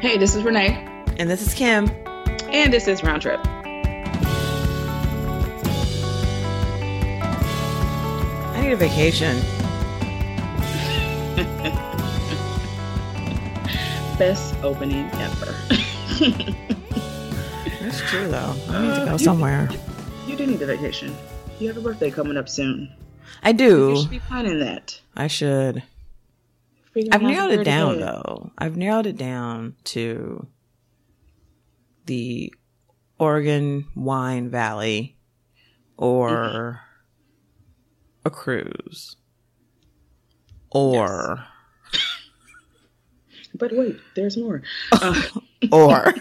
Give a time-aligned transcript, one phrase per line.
[0.00, 0.86] Hey, this is Renee.
[1.16, 1.90] And this is Kim.
[2.52, 3.40] And this is Round Trip.
[8.54, 9.40] I need a vacation.
[14.18, 15.46] Best opening ever.
[17.80, 18.54] That's true, though.
[18.68, 19.68] I need to go uh, somewhere.
[19.72, 19.78] You,
[20.28, 21.12] you do need a vacation.
[21.58, 22.88] You have a birthday coming up soon.
[23.42, 23.90] I do.
[23.90, 25.00] You should be planning that.
[25.16, 25.82] I should.
[26.96, 28.50] I've narrowed it down though.
[28.58, 30.46] I've narrowed it down to
[32.06, 32.52] the
[33.18, 35.16] Oregon Wine Valley
[35.96, 36.78] or mm-hmm.
[38.26, 39.16] a cruise.
[40.70, 41.44] Or
[41.92, 43.48] yes.
[43.54, 44.62] But wait, there's more.
[44.92, 45.22] Uh.
[45.72, 46.14] or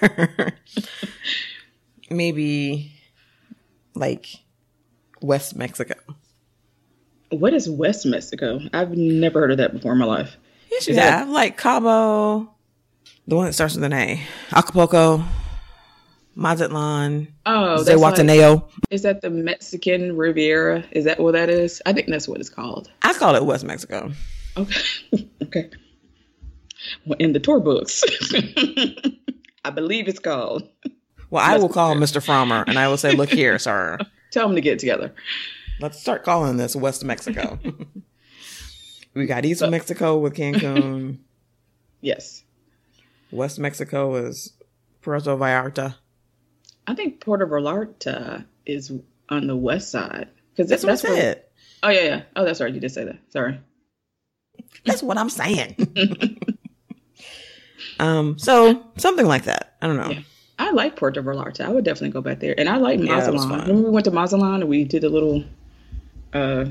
[2.10, 2.92] maybe
[3.94, 4.28] like
[5.22, 5.96] West Mexico.
[7.30, 8.60] What is West Mexico?
[8.74, 10.38] I've never heard of that before in my life.
[10.70, 11.30] Yes, you is have.
[11.30, 12.50] Like Cabo,
[13.28, 15.24] the one that starts with an A, Acapulco,
[16.36, 17.34] Mazatlan.
[17.46, 18.62] Oh, Zihuatanejo.
[18.62, 20.84] Like, is that the Mexican Riviera?
[20.92, 21.82] Is that what that is?
[21.86, 22.90] I think that's what it's called.
[23.02, 24.12] I call it West Mexico.
[24.56, 24.82] Okay.
[25.44, 25.70] okay.
[27.06, 28.04] Well, in the tour books,
[29.66, 30.68] I believe it's called.
[31.30, 32.24] Well, I will call Mr.
[32.24, 33.98] Frommer and I will say, "Look here, sir.
[34.32, 35.14] Tell him to get together."
[35.80, 37.60] Let's start calling this West Mexico.
[39.18, 41.18] We got East so, Mexico with Cancun.
[42.02, 42.44] yes.
[43.32, 44.54] West Mexico is
[45.02, 45.96] Puerto Vallarta.
[46.86, 48.92] I think Puerto Vallarta is
[49.30, 51.36] on the west side because that's, that's, what I said.
[51.36, 51.44] Where,
[51.84, 52.22] oh yeah, yeah.
[52.36, 52.74] Oh, that's right.
[52.74, 53.20] You did say that.
[53.30, 53.60] Sorry.
[54.86, 55.76] That's what I'm saying.
[58.00, 58.40] um.
[58.40, 59.76] So something like that.
[59.82, 60.12] I don't know.
[60.12, 60.22] Yeah.
[60.60, 61.62] I like Puerto Vallarta.
[61.62, 63.50] I would definitely go back there, and I like Mazatlan.
[63.50, 65.44] Yeah, Remember we went to Mazatlan and we did a little
[66.34, 66.66] uh,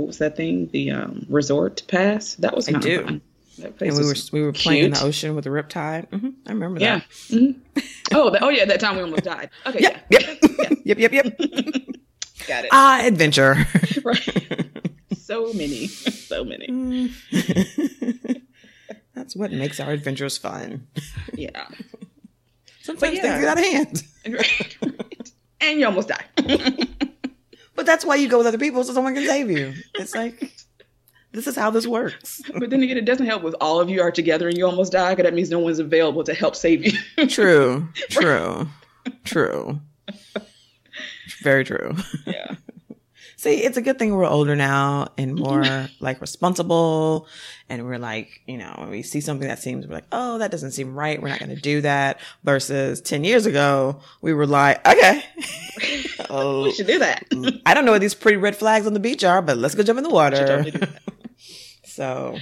[0.00, 0.68] what was that thing?
[0.68, 2.34] The um, resort pass.
[2.36, 3.04] That was I do.
[3.04, 3.20] Fun.
[3.58, 4.86] and we were we were playing cute.
[4.86, 6.08] in the ocean with the riptide.
[6.08, 6.28] Mm-hmm.
[6.46, 7.04] I remember that.
[7.28, 7.38] Yeah.
[7.38, 7.80] Mm-hmm.
[8.14, 8.64] oh, the, oh yeah.
[8.64, 9.50] That time we almost died.
[9.66, 9.80] Okay.
[9.80, 10.06] Yep.
[10.10, 10.18] Yeah.
[10.18, 10.72] Yep.
[10.84, 10.98] yep.
[10.98, 11.12] Yep.
[11.12, 11.38] Yep.
[12.48, 12.70] Got it.
[12.72, 13.66] Ah, adventure.
[14.04, 14.70] right.
[15.16, 15.86] So many.
[15.86, 17.12] So many.
[19.14, 20.86] That's what makes our adventures fun.
[21.34, 21.68] Yeah.
[22.82, 23.22] Sometimes yeah.
[23.22, 24.02] things get out of hand.
[24.26, 25.32] Right.
[25.60, 26.86] And you almost die.
[27.90, 29.74] That's why you go with other people so someone can save you.
[29.96, 30.52] It's like
[31.32, 32.40] this is how this works.
[32.54, 34.92] But then again, it doesn't help with all of you are together and you almost
[34.92, 37.26] die because that means no one's available to help save you.
[37.26, 38.68] true, true,
[39.24, 39.80] true.
[41.42, 41.96] Very true.
[42.28, 42.54] Yeah.
[43.40, 45.42] See, it's a good thing we're older now and mm-hmm.
[45.42, 47.26] more like responsible.
[47.70, 50.50] And we're like, you know, when we see something that seems, we're like, oh, that
[50.50, 51.22] doesn't seem right.
[51.22, 52.20] We're not going to do that.
[52.44, 55.24] Versus 10 years ago, we were like, okay.
[56.28, 57.30] oh, we should do that.
[57.30, 57.62] Mm.
[57.64, 59.82] I don't know what these pretty red flags on the beach are, but let's go
[59.82, 60.66] jump in the water.
[61.84, 62.36] so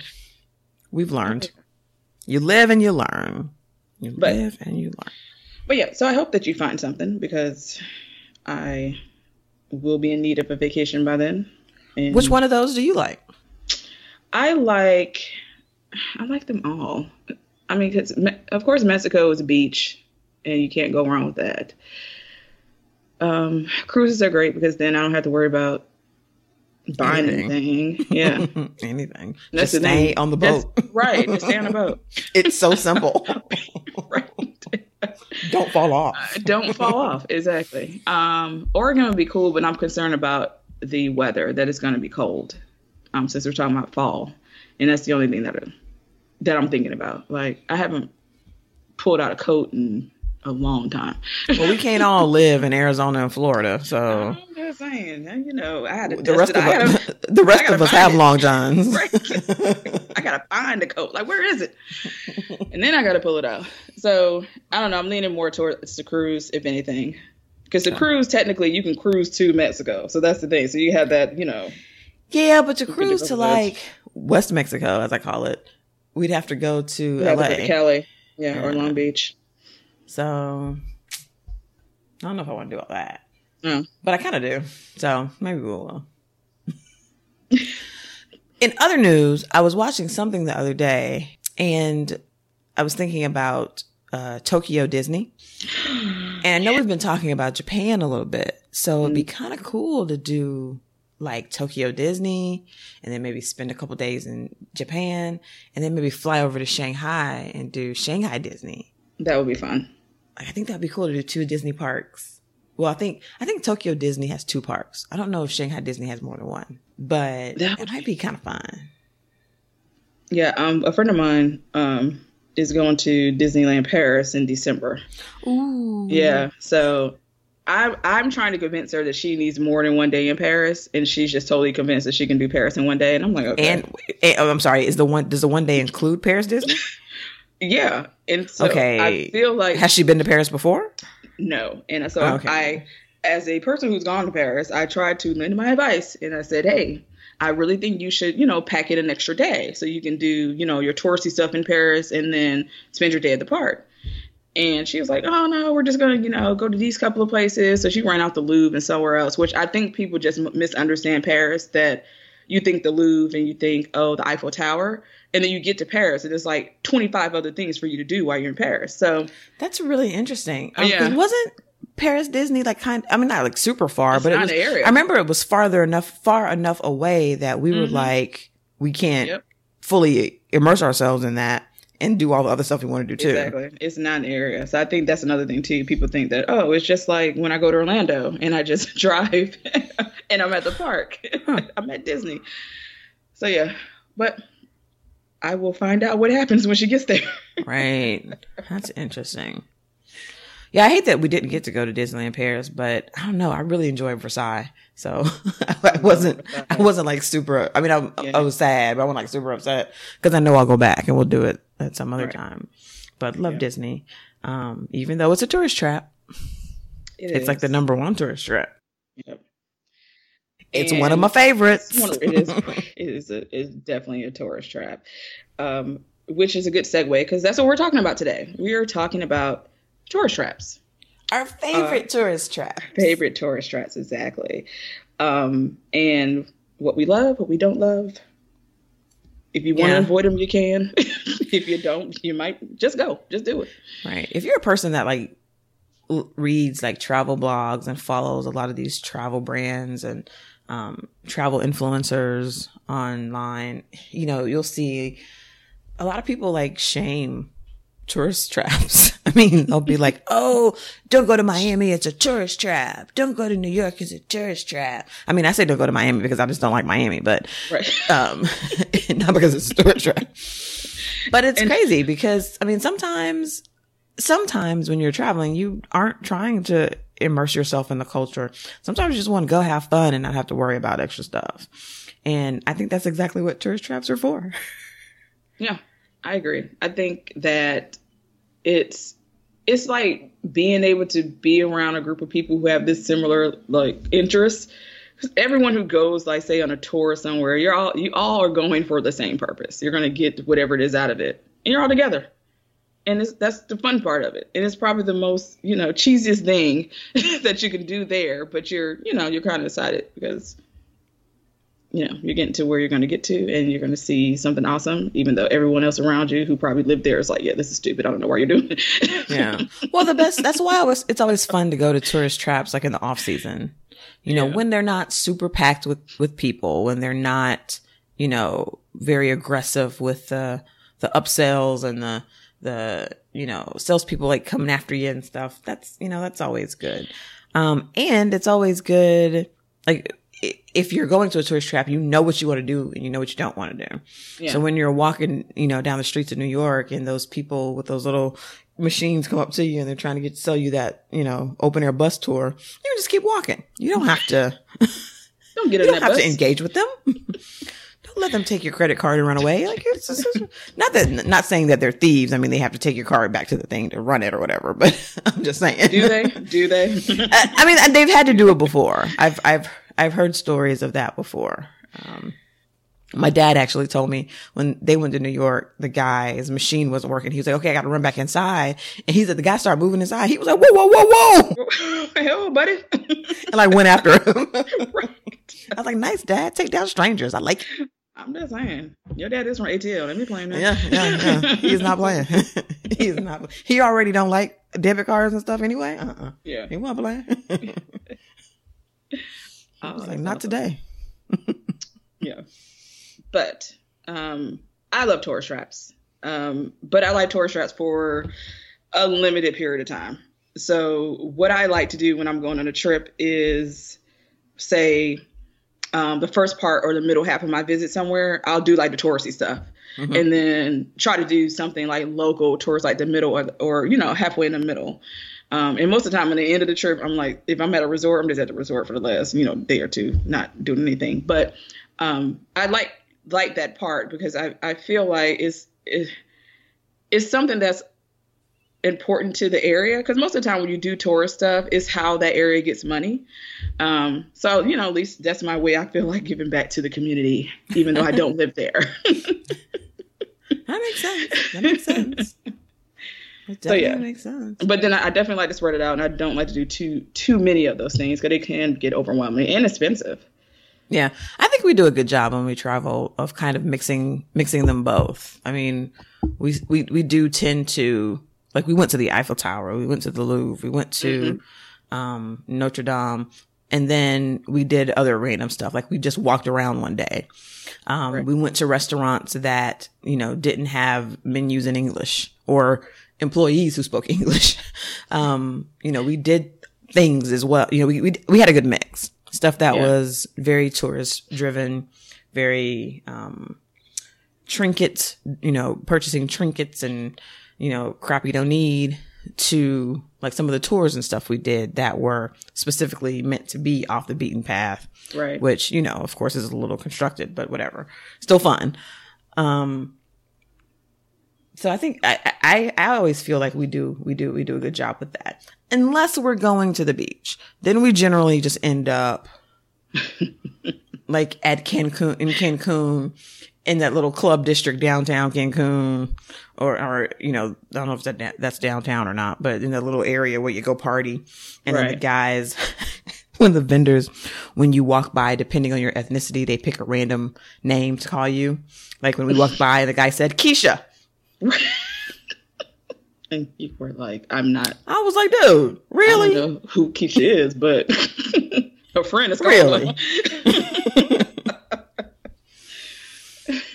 [0.91, 1.53] we've learned.
[2.27, 3.51] You live and you learn.
[4.01, 5.15] You but, live and you learn.
[5.69, 7.81] But yeah, so I hope that you find something because
[8.47, 8.99] I
[9.71, 11.51] will be in need of a vacation by then.
[11.97, 13.21] And Which one of those do you like?
[14.33, 15.25] I like,
[16.17, 17.07] I like them all.
[17.69, 18.13] I mean, because
[18.53, 20.03] of course Mexico is a beach,
[20.45, 21.75] and you can't go wrong with that.
[23.21, 25.87] Um, cruises are great because then I don't have to worry about
[26.97, 27.51] buying anything.
[27.51, 28.07] anything.
[28.11, 28.47] Yeah,
[28.83, 29.37] anything.
[29.53, 30.75] That's just stay on the boat.
[30.77, 32.05] That's, right, just stay on the boat.
[32.35, 33.27] it's so simple.
[34.09, 34.31] right.
[35.51, 36.17] Don't fall off.
[36.37, 37.27] Uh, don't fall off.
[37.29, 38.03] Exactly.
[38.07, 41.53] Um, Oregon would be cool, but I'm concerned about the weather.
[41.53, 42.57] That it's going to be cold.
[43.15, 44.33] Um, since we're talking about fall,
[44.79, 45.55] and that's the only thing that
[46.43, 47.31] that I'm thinking about.
[47.31, 48.11] Like I haven't
[48.97, 50.11] pulled out a coat in
[50.45, 51.17] a long time.
[51.49, 55.25] well, we can't all live in Arizona and Florida, so I'm just saying.
[55.47, 58.17] You know, I had to the rest of us, the rest of us have it.
[58.17, 58.89] long johns.
[58.95, 59.11] Right.
[60.17, 61.15] I gotta find the coat.
[61.15, 61.75] Like, where is it?
[62.73, 63.67] And then I gotta pull it out.
[63.97, 64.99] So I don't know.
[64.99, 67.17] I'm leaning more towards the cruise, if anything,
[67.65, 70.09] because the cruise technically you can cruise to Mexico.
[70.09, 70.67] So that's the thing.
[70.69, 71.71] So you have that, you know.
[72.31, 73.79] Yeah, but to cruise to like
[74.15, 75.67] West Mexico, as I call it,
[76.15, 78.07] we'd have to go to LA, to Cali,
[78.37, 79.37] yeah, yeah, or Long Beach.
[80.07, 80.77] So
[82.23, 83.28] I don't know if I want to do all that.
[83.63, 83.87] Mm.
[84.03, 84.63] But I kind of do.
[84.97, 86.07] So maybe we will.
[88.61, 92.21] In other news, I was watching something the other day and
[92.77, 95.33] I was thinking about uh, Tokyo Disney.
[96.45, 98.63] And I know we've been talking about Japan a little bit.
[98.71, 99.29] So it'd be mm.
[99.29, 100.81] kind of cool to do
[101.19, 102.67] like Tokyo Disney
[103.03, 105.41] and then maybe spend a couple days in Japan
[105.75, 108.95] and then maybe fly over to Shanghai and do Shanghai Disney.
[109.19, 109.93] That would be fun.
[110.37, 112.38] I think that'd be cool to do two Disney parks.
[112.79, 115.07] Well, I think I think Tokyo Disney has two parks.
[115.13, 118.17] I don't know if Shanghai Disney has more than one, but that it might be
[118.17, 118.89] kind of fun.
[120.31, 122.21] Yeah, um, a friend of mine um
[122.57, 125.01] is going to Disneyland Paris in December.
[125.47, 126.07] Ooh.
[126.09, 127.17] Yeah, so
[127.67, 130.89] I'm I'm trying to convince her that she needs more than one day in Paris,
[130.95, 133.17] and she's just totally convinced that she can do Paris in one day.
[133.17, 133.93] And I'm like, okay, And,
[134.23, 134.87] and oh, I'm sorry.
[134.87, 136.75] Is the one does the one day include Paris Disney?
[137.61, 138.07] yeah.
[138.29, 139.01] And so Okay.
[139.01, 140.93] I feel like Has she been to Paris before?
[141.39, 142.49] No, and so oh, Okay.
[142.49, 142.87] I,
[143.25, 146.43] as a person who's gone to Paris, I tried to lend my advice, and I
[146.43, 147.05] said, hey.
[147.41, 150.17] I really think you should, you know, pack it an extra day so you can
[150.17, 153.45] do, you know, your touristy stuff in Paris and then spend your day at the
[153.45, 153.89] park.
[154.57, 157.23] And she was like, "Oh no, we're just gonna, you know, go to these couple
[157.23, 160.19] of places." So she ran out the Louvre and somewhere else, which I think people
[160.19, 161.67] just m- misunderstand Paris.
[161.67, 162.07] That
[162.49, 165.05] you think the Louvre and you think, oh, the Eiffel Tower,
[165.35, 168.05] and then you get to Paris and there's like 25 other things for you to
[168.05, 168.97] do while you're in Paris.
[168.97, 169.27] So
[169.59, 170.73] That's really interesting.
[170.77, 171.15] Um, Yeah.
[171.15, 171.53] Wasn't
[171.97, 173.05] Paris Disney like kind?
[173.11, 174.51] I mean, not like super far, It's but it was.
[174.51, 174.85] an area.
[174.85, 177.93] I remember it was farther enough, far enough away that we were Mhm.
[177.93, 179.45] like, we can't Yep.
[179.81, 181.65] fully immerse ourselves in that
[182.01, 183.31] and do all the other stuff we want to do too.
[183.31, 184.67] exactly, it's not an area.
[184.69, 185.85] So I think that's another thing too.
[185.85, 188.95] People think that oh, it's just like when I go to Orlando and I just
[188.97, 189.57] drive
[190.31, 191.19] and I'm at the park.
[191.45, 191.61] Huh.
[191.77, 192.41] I'm at Disney.
[193.35, 193.73] So yeah,
[194.17, 194.39] but
[195.43, 197.21] I will find out what happens when she gets there.
[197.67, 198.27] Right.
[198.69, 199.63] That's interesting.
[200.73, 203.39] Yeah, I hate that we didn't get to go to Disneyland Paris, but I don't
[203.39, 203.51] know.
[203.51, 205.25] I really enjoyed Versailles, so
[205.83, 206.45] I wasn't.
[206.69, 207.71] I wasn't like super.
[207.75, 208.37] I mean, I, Yeah.
[208.37, 211.09] I was sad, but I wasn't like super upset because I know I'll go back
[211.09, 212.35] and we'll do it at some other Right.
[212.35, 212.69] time.
[213.19, 213.59] But love Yeah.
[213.61, 214.05] Disney,
[214.45, 216.13] um, even though it's a tourist trap.
[217.19, 218.69] It It's like the number one tourist trap.
[219.27, 219.41] Yep.
[220.73, 221.91] It's And one of my favorites.
[221.91, 222.49] it's one of- it is.
[222.97, 223.31] It is.
[223.31, 225.05] A, it's definitely a tourist trap,
[225.59, 228.55] um, which is a good segue because that's what we're talking about today.
[228.59, 229.69] We are talking about
[230.11, 230.81] tourist traps.
[231.33, 232.81] Our favorite tourist trap.
[232.97, 234.65] favorite tourist traps exactly
[235.21, 238.15] um and what we love what we don't love
[239.53, 243.21] if you want to avoid them you can if you don't you might just go
[243.31, 243.69] just do it
[244.07, 244.29] Right.
[244.31, 245.37] If you're a person that like
[246.37, 250.31] reads like travel blogs and follows a lot of these travel brands and
[250.69, 255.19] um, travel influencers online, you know, you'll see
[255.99, 257.51] a lot of people like shame
[258.07, 259.13] tourist traps.
[259.27, 260.75] I mean, they'll be like, "Oh,
[261.09, 263.13] don't go to Miami; it's a tourist trap.
[263.15, 265.87] Don't go to New York; it's a tourist trap." I mean, I say don't go
[265.87, 268.45] to Miami because I just don't like Miami, but right um
[269.17, 270.25] not because it's a tourist trap
[271.31, 273.63] but it's And- crazy because i mean sometimes
[274.19, 278.51] sometimes when you're traveling you aren't trying to immerse yourself in the culture.
[278.83, 281.25] Sometimes you just want to go have fun and not have to worry about extra
[281.25, 281.69] stuff.
[282.25, 284.53] And i think that's exactly what tourist traps are for.
[285.61, 285.79] Yeah
[286.25, 286.69] i agree.
[286.83, 287.99] I think that
[288.65, 289.15] it's
[289.67, 293.55] it's like being able to be around a group of people who have this similar
[293.69, 294.73] like interests.
[295.37, 298.85] Everyone who goes like say on a tour somewhere you're all you all are going
[298.85, 299.83] for the same purpose.
[299.83, 301.45] You're going to get whatever it is out of it.
[301.65, 302.29] And you're all together
[303.09, 304.49] and it's, that's the fun part of it.
[304.55, 306.91] And it's probably the most you know cheesiest thing
[307.43, 310.57] that you can do there but you're you know you're kind of excited because
[311.91, 313.97] you know you're getting to where you're going to get to and you're going to
[313.97, 317.43] see something awesome even though everyone else around you who probably lived there is like
[317.43, 318.05] yeah this is stupid.
[318.05, 319.29] I don't know why you're doing it.
[319.31, 319.61] Yeah.
[319.93, 322.75] Well the best that's why I was, it's always fun to go to tourist traps
[322.75, 323.75] like in the off season.
[324.23, 324.55] You know Yeah.
[324.55, 327.81] when they're not super packed with with people when they're not
[328.19, 330.63] you know very aggressive with the
[331.01, 332.23] the upsells and the
[332.63, 336.75] the you know salespeople like coming after you and stuff that's you know that's always
[336.75, 337.09] good
[337.55, 339.49] um and it's always good
[339.87, 340.13] like
[340.75, 343.03] if you're going to a tourist trap you know what you want to do and
[343.05, 344.01] you know what you don't want to do
[344.39, 344.53] Yeah.
[344.53, 347.75] so when you're walking, you know, down the streets of New York and those people
[347.75, 348.39] with those little
[348.79, 351.25] machines come up to you and they're trying to get to sell you that, you
[351.25, 353.65] know, open air bus tour, you just keep walking.
[353.79, 354.57] You don't have to
[355.57, 356.87] don't get you in don't have bus to engage with them.
[358.21, 359.67] let them take your credit card and run away.
[359.67, 362.33] Like it's, it's, it's- not that not saying that they're thieves.
[362.33, 364.35] I mean, they have to take your card back to the thing to run it
[364.35, 364.93] or whatever, but
[365.27, 365.89] I'm just saying.
[365.91, 366.93] do they do they
[367.33, 369.07] I I mean, they've had to do it before.
[369.19, 371.69] I've I've I've heard stories of that before.
[372.05, 372.33] Um,
[373.15, 376.91] my dad actually told me when they went to New York, the guy his machine
[376.91, 377.33] wasn't working.
[377.33, 379.57] He was like, "Okay, I got to run back inside." And he said the guy
[379.57, 380.29] started moving inside.
[380.29, 384.47] He was like, "Whoa, whoa, whoa, whoa!" hell buddy And like went after him.
[384.93, 385.09] Right.
[385.73, 386.55] I was like, "Nice, dad.
[386.55, 387.33] Take down strangers.
[387.33, 387.89] I like." it."
[388.29, 390.59] I'm just saying your dad is from atl let me play him now.
[390.59, 391.55] Yeah, yeah, yeah.
[391.57, 392.27] He's not playing.
[392.99, 393.51] He's not.
[393.65, 395.97] He already don't like debit cards and stuff anyway.
[395.97, 397.75] Uh, uh yeah He wasn't playing.
[399.13, 399.19] Oh,
[399.83, 400.51] I was like, not awesome.
[400.51, 400.81] today.
[402.21, 402.41] yeah
[403.33, 403.73] but
[404.09, 404.59] um
[404.93, 405.93] i love tourist traps
[406.23, 408.25] um but i like tourist traps for
[408.95, 410.19] a limited period of time
[410.57, 413.99] so what i like to do when i'm going on a trip is
[414.57, 415.19] say
[415.93, 418.91] um, the first part or the middle half of my visit somewhere i'll do like
[418.91, 419.61] the touristy stuff
[419.99, 420.15] mm-hmm.
[420.15, 423.97] and then try to do something like local towards like the middle or, or you
[423.97, 425.03] know halfway in the middle.
[425.51, 427.59] Um, and most of the time, at the end of the trip, I'm like, if
[427.59, 429.81] I'm at a resort, I'm just at the resort for the last, you know, day
[429.81, 431.21] or two, not doing anything.
[431.21, 431.55] But
[431.99, 432.93] um, I like
[433.31, 435.67] like that part because I, I feel like it's
[437.11, 437.83] it's something that's
[438.85, 441.89] important to the area because most of the time when you do tourist stuff is
[441.89, 443.25] how that area gets money
[443.81, 446.81] um, so you know at least that's my way i feel like giving back to
[446.81, 452.37] the community even though i don't live there that makes sense that makes sense
[453.49, 454.63] It so yeah, makes sense.
[454.63, 456.55] But then I, I definitely like to spread it out, and I don't like to
[456.55, 460.25] do too too many of those things because it can get overwhelming and expensive.
[460.91, 464.27] Yeah, I think we do a good job when we travel of kind of mixing
[464.35, 465.41] mixing them both.
[465.47, 465.93] I mean,
[466.39, 468.21] we we we do tend to
[468.55, 471.35] like we went to the Eiffel Tower, we went to the Louvre, we went to
[471.35, 471.95] mm-hmm.
[471.95, 473.31] um, Notre Dame,
[473.71, 475.75] and then we did other random stuff.
[475.75, 477.29] Like we just walked around one day.
[477.87, 478.25] Um, right.
[478.25, 482.89] We went to restaurants that you know didn't have menus in English or
[483.21, 484.57] employees who spoke English.
[485.11, 486.53] Um, you know, we did
[486.93, 487.69] things as well.
[487.71, 489.83] You know, we we we had a good mix stuff that yeah.
[489.83, 491.89] was very tourist driven,
[492.33, 493.59] very um,
[494.47, 497.21] trinkets, you know, purchasing trinkets and,
[497.59, 498.99] you know, crap you don't need
[499.37, 503.59] to like some of the tours and stuff we did that were specifically meant to
[503.59, 504.89] be off the beaten path.
[505.15, 505.41] Right.
[505.41, 507.87] Which, you know, of course is a little constructed, but whatever.
[508.21, 508.77] Still fun.
[509.37, 509.97] Um,
[511.57, 514.57] so I think I, I, I always feel like we do, we do, we do
[514.57, 517.39] a good job with that unless we're going to the beach.
[517.63, 519.29] Then we generally just end up
[521.09, 523.13] like at Cancun, in Cancun,
[523.69, 526.17] in that little club district downtown Cancun,
[526.57, 529.73] or, or, you know, I don't know if that, that's downtown or not, but in
[529.73, 531.23] that little area where you go party
[531.67, 531.83] and right.
[531.83, 532.57] then the guys,
[533.37, 534.09] when the vendors,
[534.55, 538.27] when you walk by, depending on your ethnicity, they pick a random name to call
[538.27, 538.59] you.
[539.03, 540.83] Like when we walked by, the guy said, Keisha.
[543.31, 544.73] And you were like, I'm not.
[544.87, 546.31] I was like, dude, really?
[546.31, 547.87] I don't know who Keisha is, but
[548.95, 549.95] her friend is really.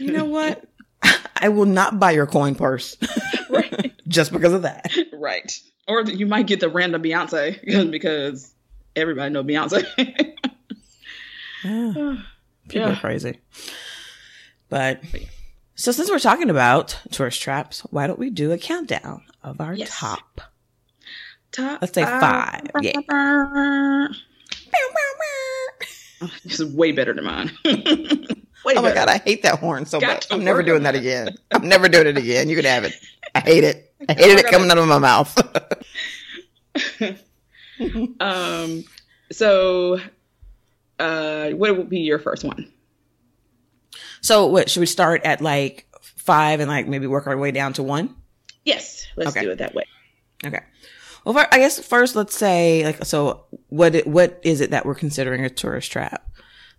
[0.04, 0.66] You know what?
[1.36, 2.98] I will not buy your coin purse.
[3.50, 3.94] right.
[4.08, 4.94] Just because of that.
[5.14, 5.52] Right.
[5.88, 8.54] Or you might get the random Beyonce because
[8.96, 9.86] everybody know Beyonce.
[11.64, 12.18] yeah.
[12.70, 12.94] People yeah.
[12.94, 13.40] are crazy.
[14.70, 15.02] But
[15.76, 19.74] so since we're talking about tourist traps, why don't we do a countdown of our
[19.74, 19.90] yes.
[19.92, 20.42] top?
[21.52, 21.82] Top.
[21.82, 22.62] Let's say five.
[22.74, 24.08] Uh, yeah.
[26.44, 27.52] this is way better than mine.
[28.66, 30.28] Oh my god, I hate that horn so Got much.
[30.32, 31.36] I'm never doing that again.
[31.52, 32.50] I'm never doing it again.
[32.50, 32.94] You can have it.
[33.36, 33.94] I hate it.
[34.08, 35.38] I hated it coming out of my mouth.
[38.20, 38.84] um.
[39.32, 40.00] So,
[41.00, 42.72] uh, what would be your first one?
[44.22, 47.74] So what should we start at like five and like maybe work our way down
[47.74, 48.16] to one?
[48.64, 49.42] Yes, let's okay.
[49.42, 49.84] do it that way.
[50.46, 50.62] Okay.
[51.26, 55.44] Well, I guess first let's say like so what what is it that we're considering
[55.44, 56.30] a tourist trap?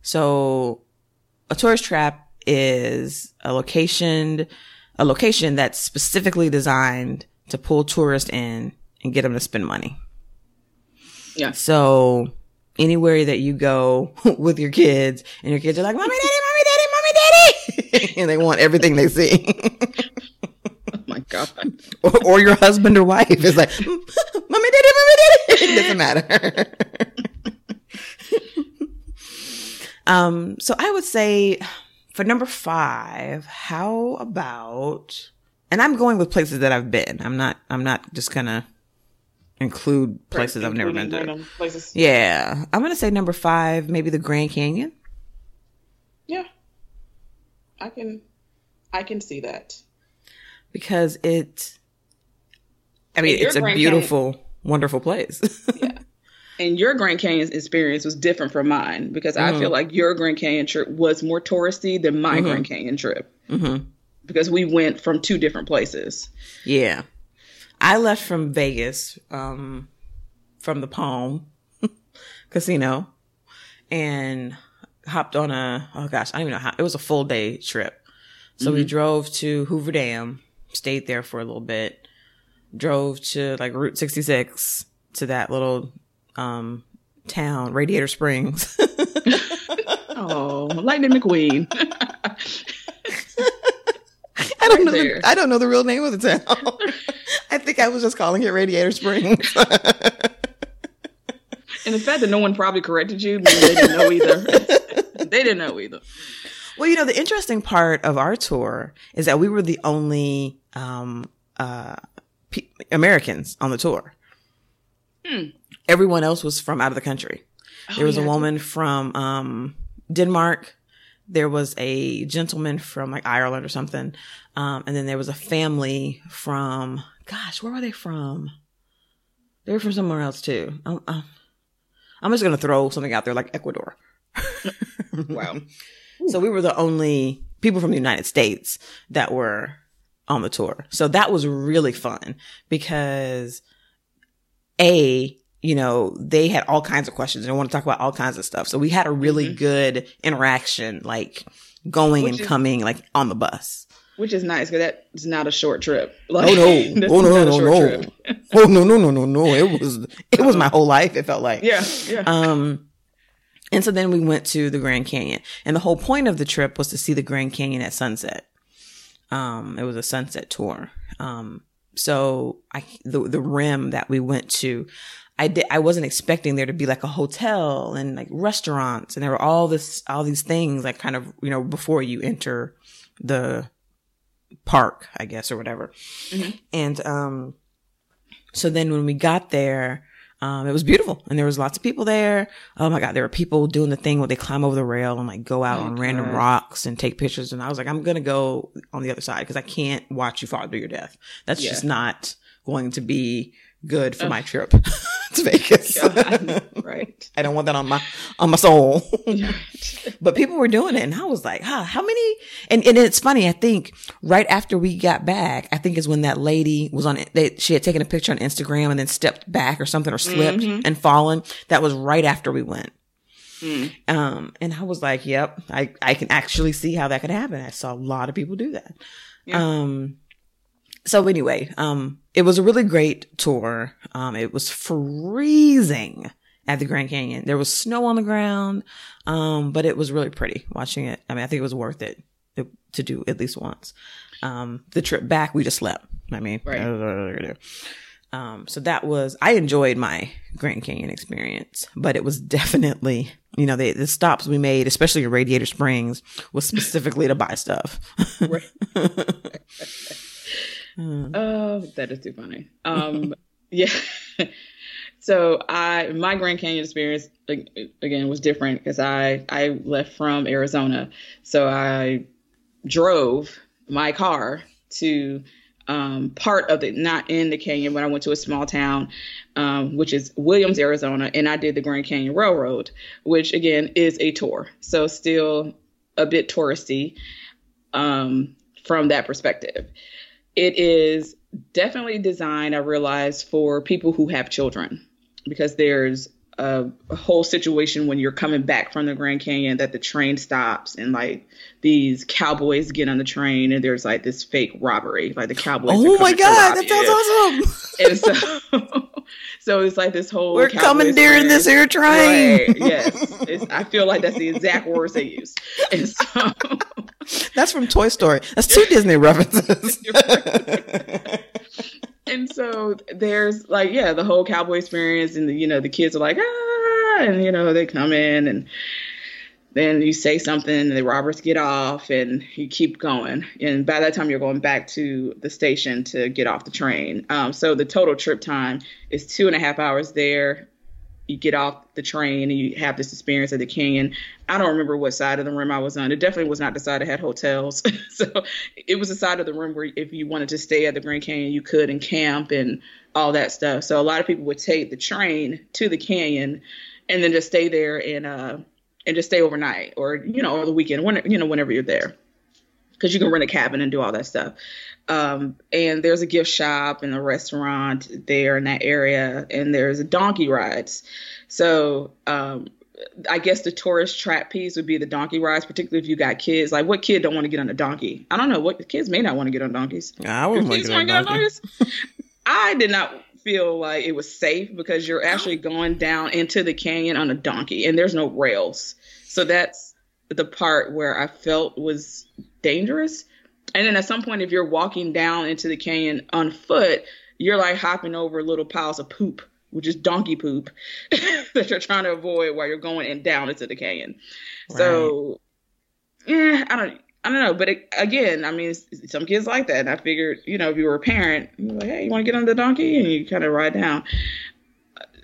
[0.00, 0.82] So
[1.54, 4.46] a tourist trap is a location
[4.98, 9.96] a location that's specifically designed to pull tourists in and get them to spend money.
[11.36, 11.50] Yeah.
[11.52, 12.32] So
[12.78, 16.62] anywhere that you go with your kids and your kids are like, "Mommy, daddy, mommy,
[16.70, 18.14] daddy, mommy, daddy.
[18.20, 19.46] and they want everything they see.
[20.94, 21.50] oh my god!
[22.02, 27.13] Or, or, your husband or wife is like, "Mommy, daddy, mommy, daddy." It doesn't matter.
[30.06, 30.58] Um.
[30.60, 31.58] So I would say
[32.14, 35.30] for number five, how about?
[35.70, 37.20] And I'm going with places that I've been.
[37.20, 37.56] I'm not.
[37.70, 38.66] I'm not just gonna
[39.60, 41.44] include places right, I've never been to.
[41.56, 41.92] Places.
[41.94, 44.92] Yeah, I'm gonna say number five, maybe the Grand Canyon.
[46.26, 46.44] Yeah.
[47.80, 48.22] I can
[48.92, 49.76] I can see that.
[50.72, 51.78] Because it
[53.16, 55.40] I mean, it's a Grand beautiful, Canyon, wonderful place.
[55.76, 55.98] yeah.
[56.58, 59.54] And your Grand Canyon experience was different from mine because mm-hmm.
[59.54, 59.72] I feel mm-hmm.
[59.72, 62.44] like your Grand Canyon trip was more touristy than my mm-hmm.
[62.44, 63.32] Grand Canyon trip.
[63.48, 63.84] Mm-hmm.
[64.26, 66.28] Because we went from two different places.
[66.64, 67.02] Yeah.
[67.80, 69.88] I left from Vegas, um,
[70.60, 71.46] from the Palm
[72.50, 73.08] Casino,
[73.90, 74.56] and
[75.06, 77.58] hopped on a oh gosh, I don't even know how it was a full day
[77.58, 78.00] trip.
[78.56, 78.76] So mm-hmm.
[78.76, 80.40] we drove to Hoover Dam,
[80.72, 82.06] stayed there for a little bit,
[82.74, 85.92] drove to like Route 66 to that little
[86.36, 86.84] um
[87.26, 88.76] town, Radiator Springs.
[90.10, 91.66] oh, Lightning McQueen.
[94.60, 94.92] I don't right know.
[94.92, 96.42] The, I don't know the real name of the town.
[97.50, 99.54] I think I was just calling it Radiator Springs.
[99.56, 99.66] and
[101.94, 104.40] the fact that no one probably corrected you they didn't know either.
[105.18, 106.00] they didn't know either.
[106.76, 110.58] Well, you know, the interesting part of our tour is that we were the only
[110.72, 111.26] um,
[111.58, 111.94] uh,
[112.50, 114.14] P- Americans on the tour.
[115.24, 115.50] Hmm.
[115.88, 117.44] Everyone else was from out of the country.
[117.90, 119.74] Oh, there was yeah, a woman from um,
[120.12, 120.76] Denmark.
[121.28, 124.14] There was a gentleman from like Ireland or something.
[124.56, 128.50] Um, and then there was a family from, gosh, where were they from?
[129.64, 130.78] They were from somewhere else too.
[130.84, 131.24] Um, um,
[132.22, 133.96] I'm just going to throw something out there like Ecuador.
[135.28, 135.58] Wow.
[136.28, 138.78] So we were the only people from the United States
[139.10, 139.76] that were
[140.28, 140.86] on the tour.
[140.90, 142.36] So that was really fun
[142.68, 143.62] because
[144.80, 147.98] A, you know, they had all kinds of questions and they want to talk about
[148.00, 148.68] all kinds of stuff.
[148.68, 149.56] So we had a really Mhm.
[149.56, 151.44] good interaction, like
[151.88, 153.86] going Which and is- coming like on the bus.
[154.16, 156.14] Which is nice because that's not a short trip.
[156.28, 157.06] Like, Oh no.
[157.08, 158.02] Oh no, no, no.
[158.54, 159.46] Oh no, no, no, no, no.
[159.46, 161.16] It was, it was my whole life.
[161.16, 161.62] It felt like.
[161.62, 162.22] Yeah, yeah.
[162.26, 162.88] Um,
[163.72, 166.44] and so then we went to the Grand Canyon, and the whole point of the
[166.44, 168.44] trip was to see the Grand Canyon at sunset.
[169.30, 170.90] Um, it was a sunset tour.
[171.18, 171.62] Um,
[171.96, 174.86] so I the the rim that we went to,
[175.38, 179.22] I did I wasn't expecting there to be like a hotel and like restaurants, and
[179.22, 182.74] there were all this all these things like kind of you know before you enter
[183.20, 183.68] the
[184.64, 185.92] park, I guess or whatever.
[186.30, 186.60] Mhm.
[186.72, 187.54] And um,
[188.52, 190.04] so then when we got there,
[190.40, 192.48] um, it was beautiful and there was lots of people there.
[192.76, 193.14] Oh my God.
[193.14, 195.64] There were people doing the thing where they climb over the rail and like go
[195.64, 197.52] out Oh, on random rocks and take pictures.
[197.52, 200.08] And I was like, I'm going to go on the other side because I can't
[200.10, 201.16] watch you fall to your death.
[201.46, 201.70] That's Yeah.
[201.70, 202.36] just not
[202.66, 203.54] going to be
[203.86, 204.30] good for Ugh.
[204.30, 204.70] my trip
[205.34, 206.00] to Vegas.
[206.00, 207.30] God, right.
[207.36, 208.02] I don't want that on my,
[208.38, 209.02] on my soul.
[210.20, 212.36] But people were doing it, and I was like, "Huh, how many?"
[212.68, 213.48] And and it's funny.
[213.48, 217.18] I think right after we got back, I think is when that lady was on.
[217.32, 220.18] They, she had taken a picture on Instagram and then stepped back or something, or
[220.18, 220.82] slipped Mhm.
[220.84, 221.42] and fallen.
[221.68, 222.90] That was right after we went.
[223.60, 223.92] Mm.
[224.08, 227.60] Um, and I was like, "Yep, I I can actually see how that could happen."
[227.62, 228.94] I saw a lot of people do that.
[229.46, 229.62] Yeah.
[229.62, 230.18] Um.
[231.06, 233.94] So anyway, um, it was a really great tour.
[234.12, 236.30] Um, it was freezing
[236.66, 237.44] at the Grand Canyon.
[237.46, 238.84] There was snow on the ground.
[239.26, 241.20] Um, but it was really pretty watching it.
[241.28, 242.22] I mean, I think it was worth it
[242.56, 243.92] to, to do at least once.
[244.42, 246.06] Um, the trip back, we just slept.
[246.32, 247.56] I mean, Right.
[248.32, 253.66] um, so that was, I enjoyed my Grand Canyon experience, but it was definitely, you
[253.66, 256.22] know, the, the stops we made, especially in Radiator Springs,
[256.54, 258.00] was specifically to buy stuff.
[258.40, 258.62] Right.
[260.98, 261.30] Mm.
[261.34, 262.68] Oh, that is too funny.
[262.84, 263.34] Um,
[263.70, 263.88] yeah.
[265.24, 271.08] So I, my Grand Canyon experience again was different because I I left from Arizona,
[271.42, 272.26] so I
[272.84, 274.62] drove my car
[274.96, 275.42] to
[275.88, 279.08] um, part of the not in the canyon, but I went to a small town,
[279.56, 282.90] um, which is Williams, Arizona, and I did the Grand Canyon Railroad,
[283.22, 285.72] which again is a tour, so still
[286.18, 287.16] a bit touristy
[287.94, 289.90] um, from that perspective.
[290.56, 291.36] It is
[291.72, 295.06] definitely designed, I realize, for people who have children
[295.46, 299.92] because there's a, a whole situation when you're coming back from the Grand Canyon that
[299.92, 301.48] the train stops and like
[301.80, 305.90] these cowboys get on the train and there's like this fake robbery, like the cowboys.
[305.94, 306.88] Oh my God, that you.
[306.88, 308.04] sounds awesome.
[308.06, 309.08] And so,
[309.60, 312.04] so it's like this whole We're cowboy commandeering this air train.
[312.04, 312.76] Right.
[312.76, 313.42] Yes.
[313.48, 315.54] It's, I feel like that's the exact words they use.
[315.90, 316.52] And so
[317.54, 318.40] That's from Toy Story.
[318.54, 319.98] That's two Disney references.
[322.26, 326.16] and so there's like yeah the whole cowboy experience and the, you know the kids
[326.16, 328.66] are like ah and you know they come in and
[329.72, 334.00] then you say something and the robbers get off and you keep going and by
[334.00, 337.74] that time you're going back to the station to get off the train um, so
[337.74, 340.68] the total trip time is two and a half hours there
[341.26, 344.14] you get off the train and you have this experience at the canyon.
[344.48, 346.12] I don't remember what side of the room I was on.
[346.12, 347.82] It definitely was not the side that had hotels.
[348.10, 348.30] so
[348.76, 351.00] it was the side of the room where if you wanted to stay at the
[351.00, 352.82] Grand Canyon, you could and camp and
[353.14, 353.84] all that stuff.
[353.84, 356.60] So a lot of people would take the train to the canyon
[357.08, 358.58] and then just stay there and uh
[359.06, 361.82] and just stay overnight or you know or the weekend when you know whenever you're
[361.82, 362.16] there
[363.04, 364.54] because you can rent a cabin and do all that stuff.
[365.08, 370.02] Um, and there's a gift shop and a restaurant there in that area, and there's
[370.04, 371.02] donkey rides.
[371.46, 372.68] So um,
[373.28, 376.38] I guess the tourist trap piece would be the donkey rides, particularly if you got
[376.38, 376.72] kids.
[376.72, 378.26] Like, what kid don't want to get on a donkey?
[378.30, 378.60] I don't know.
[378.60, 380.14] What kids may not want to get on donkeys.
[380.24, 381.60] I wouldn't want to get on donkeys?
[382.46, 383.12] I did not
[383.42, 387.34] feel like it was safe because you're actually going down into the canyon on a
[387.34, 388.94] donkey, and there's no rails.
[389.26, 389.93] So that's
[390.36, 392.26] the part where I felt was
[392.62, 393.24] dangerous.
[393.74, 397.04] And then at some point, if you're walking down into the canyon on foot,
[397.38, 400.70] you're like hopping over little piles of poop, which is donkey poop
[401.10, 404.16] that you're trying to avoid while you're going and down into the canyon.
[404.70, 405.40] So
[406.26, 407.00] yeah, I don't.
[407.26, 409.78] I don't know, but it, again, I mean, some kids like that.
[409.78, 412.20] And I figured, you know, if you were a parent, you're like, hey, you want
[412.20, 414.04] to get on the donkey, and you kind of ride down.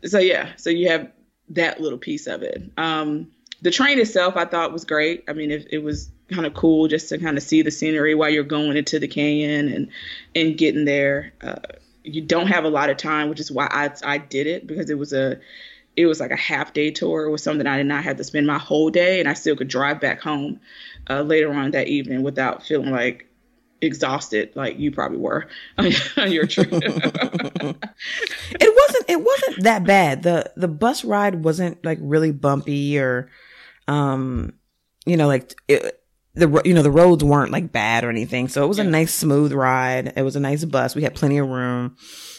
[0.06, 1.12] So yeah, so you have
[1.50, 2.62] that little piece of it.
[2.78, 3.30] Um,
[3.62, 5.24] the train itself, I thought was great.
[5.28, 8.14] I mean, it, it was kind of cool just to kind of see the scenery
[8.14, 9.88] while you're going into the canyon and
[10.34, 11.32] and getting there.
[11.42, 11.56] Uh,
[12.02, 14.88] you don't have a lot of time, which is why I I did it because
[14.90, 15.38] it was a
[15.96, 17.24] it was like a half day tour.
[17.24, 19.56] It was something I did not have to spend my whole day, and I still
[19.56, 20.60] could drive back home
[21.08, 23.26] uh, later on that evening without feeling like
[23.82, 26.68] exhausted like you probably were on your trip.
[26.72, 27.76] it
[28.60, 30.22] wasn't it wasn't that bad.
[30.22, 33.28] The the bus ride wasn't like really bumpy or
[33.90, 34.52] um
[35.04, 36.02] you know like it,
[36.34, 38.48] the you know the roads weren't like bad or anything.
[38.48, 38.84] So it was yeah.
[38.84, 40.12] a nice smooth ride.
[40.16, 40.94] It was a nice bus.
[40.94, 41.96] We had plenty of room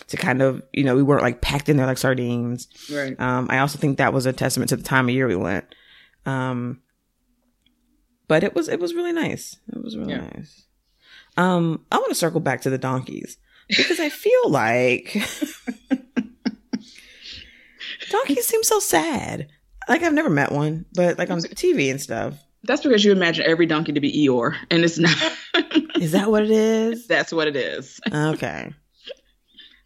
[0.07, 2.67] to kind of you know we weren't like packed in there like sardines.
[2.91, 3.19] Right.
[3.19, 5.65] Um I also think that was a testament to the time of year we went.
[6.25, 6.81] Um
[8.27, 9.57] but it was it was really nice.
[9.67, 10.29] It was really yeah.
[10.33, 10.65] nice.
[11.37, 13.37] Um, I want to circle back to the donkeys
[13.67, 15.13] because I feel like
[18.09, 19.47] donkeys seem so sad.
[19.91, 22.33] Like I've never met one, but like on TV and stuff.
[22.63, 25.17] That's because you imagine every donkey to be Eeyore, and it's not.
[25.99, 27.07] is that what it is?
[27.09, 27.99] That's what it is.
[28.09, 28.73] Okay.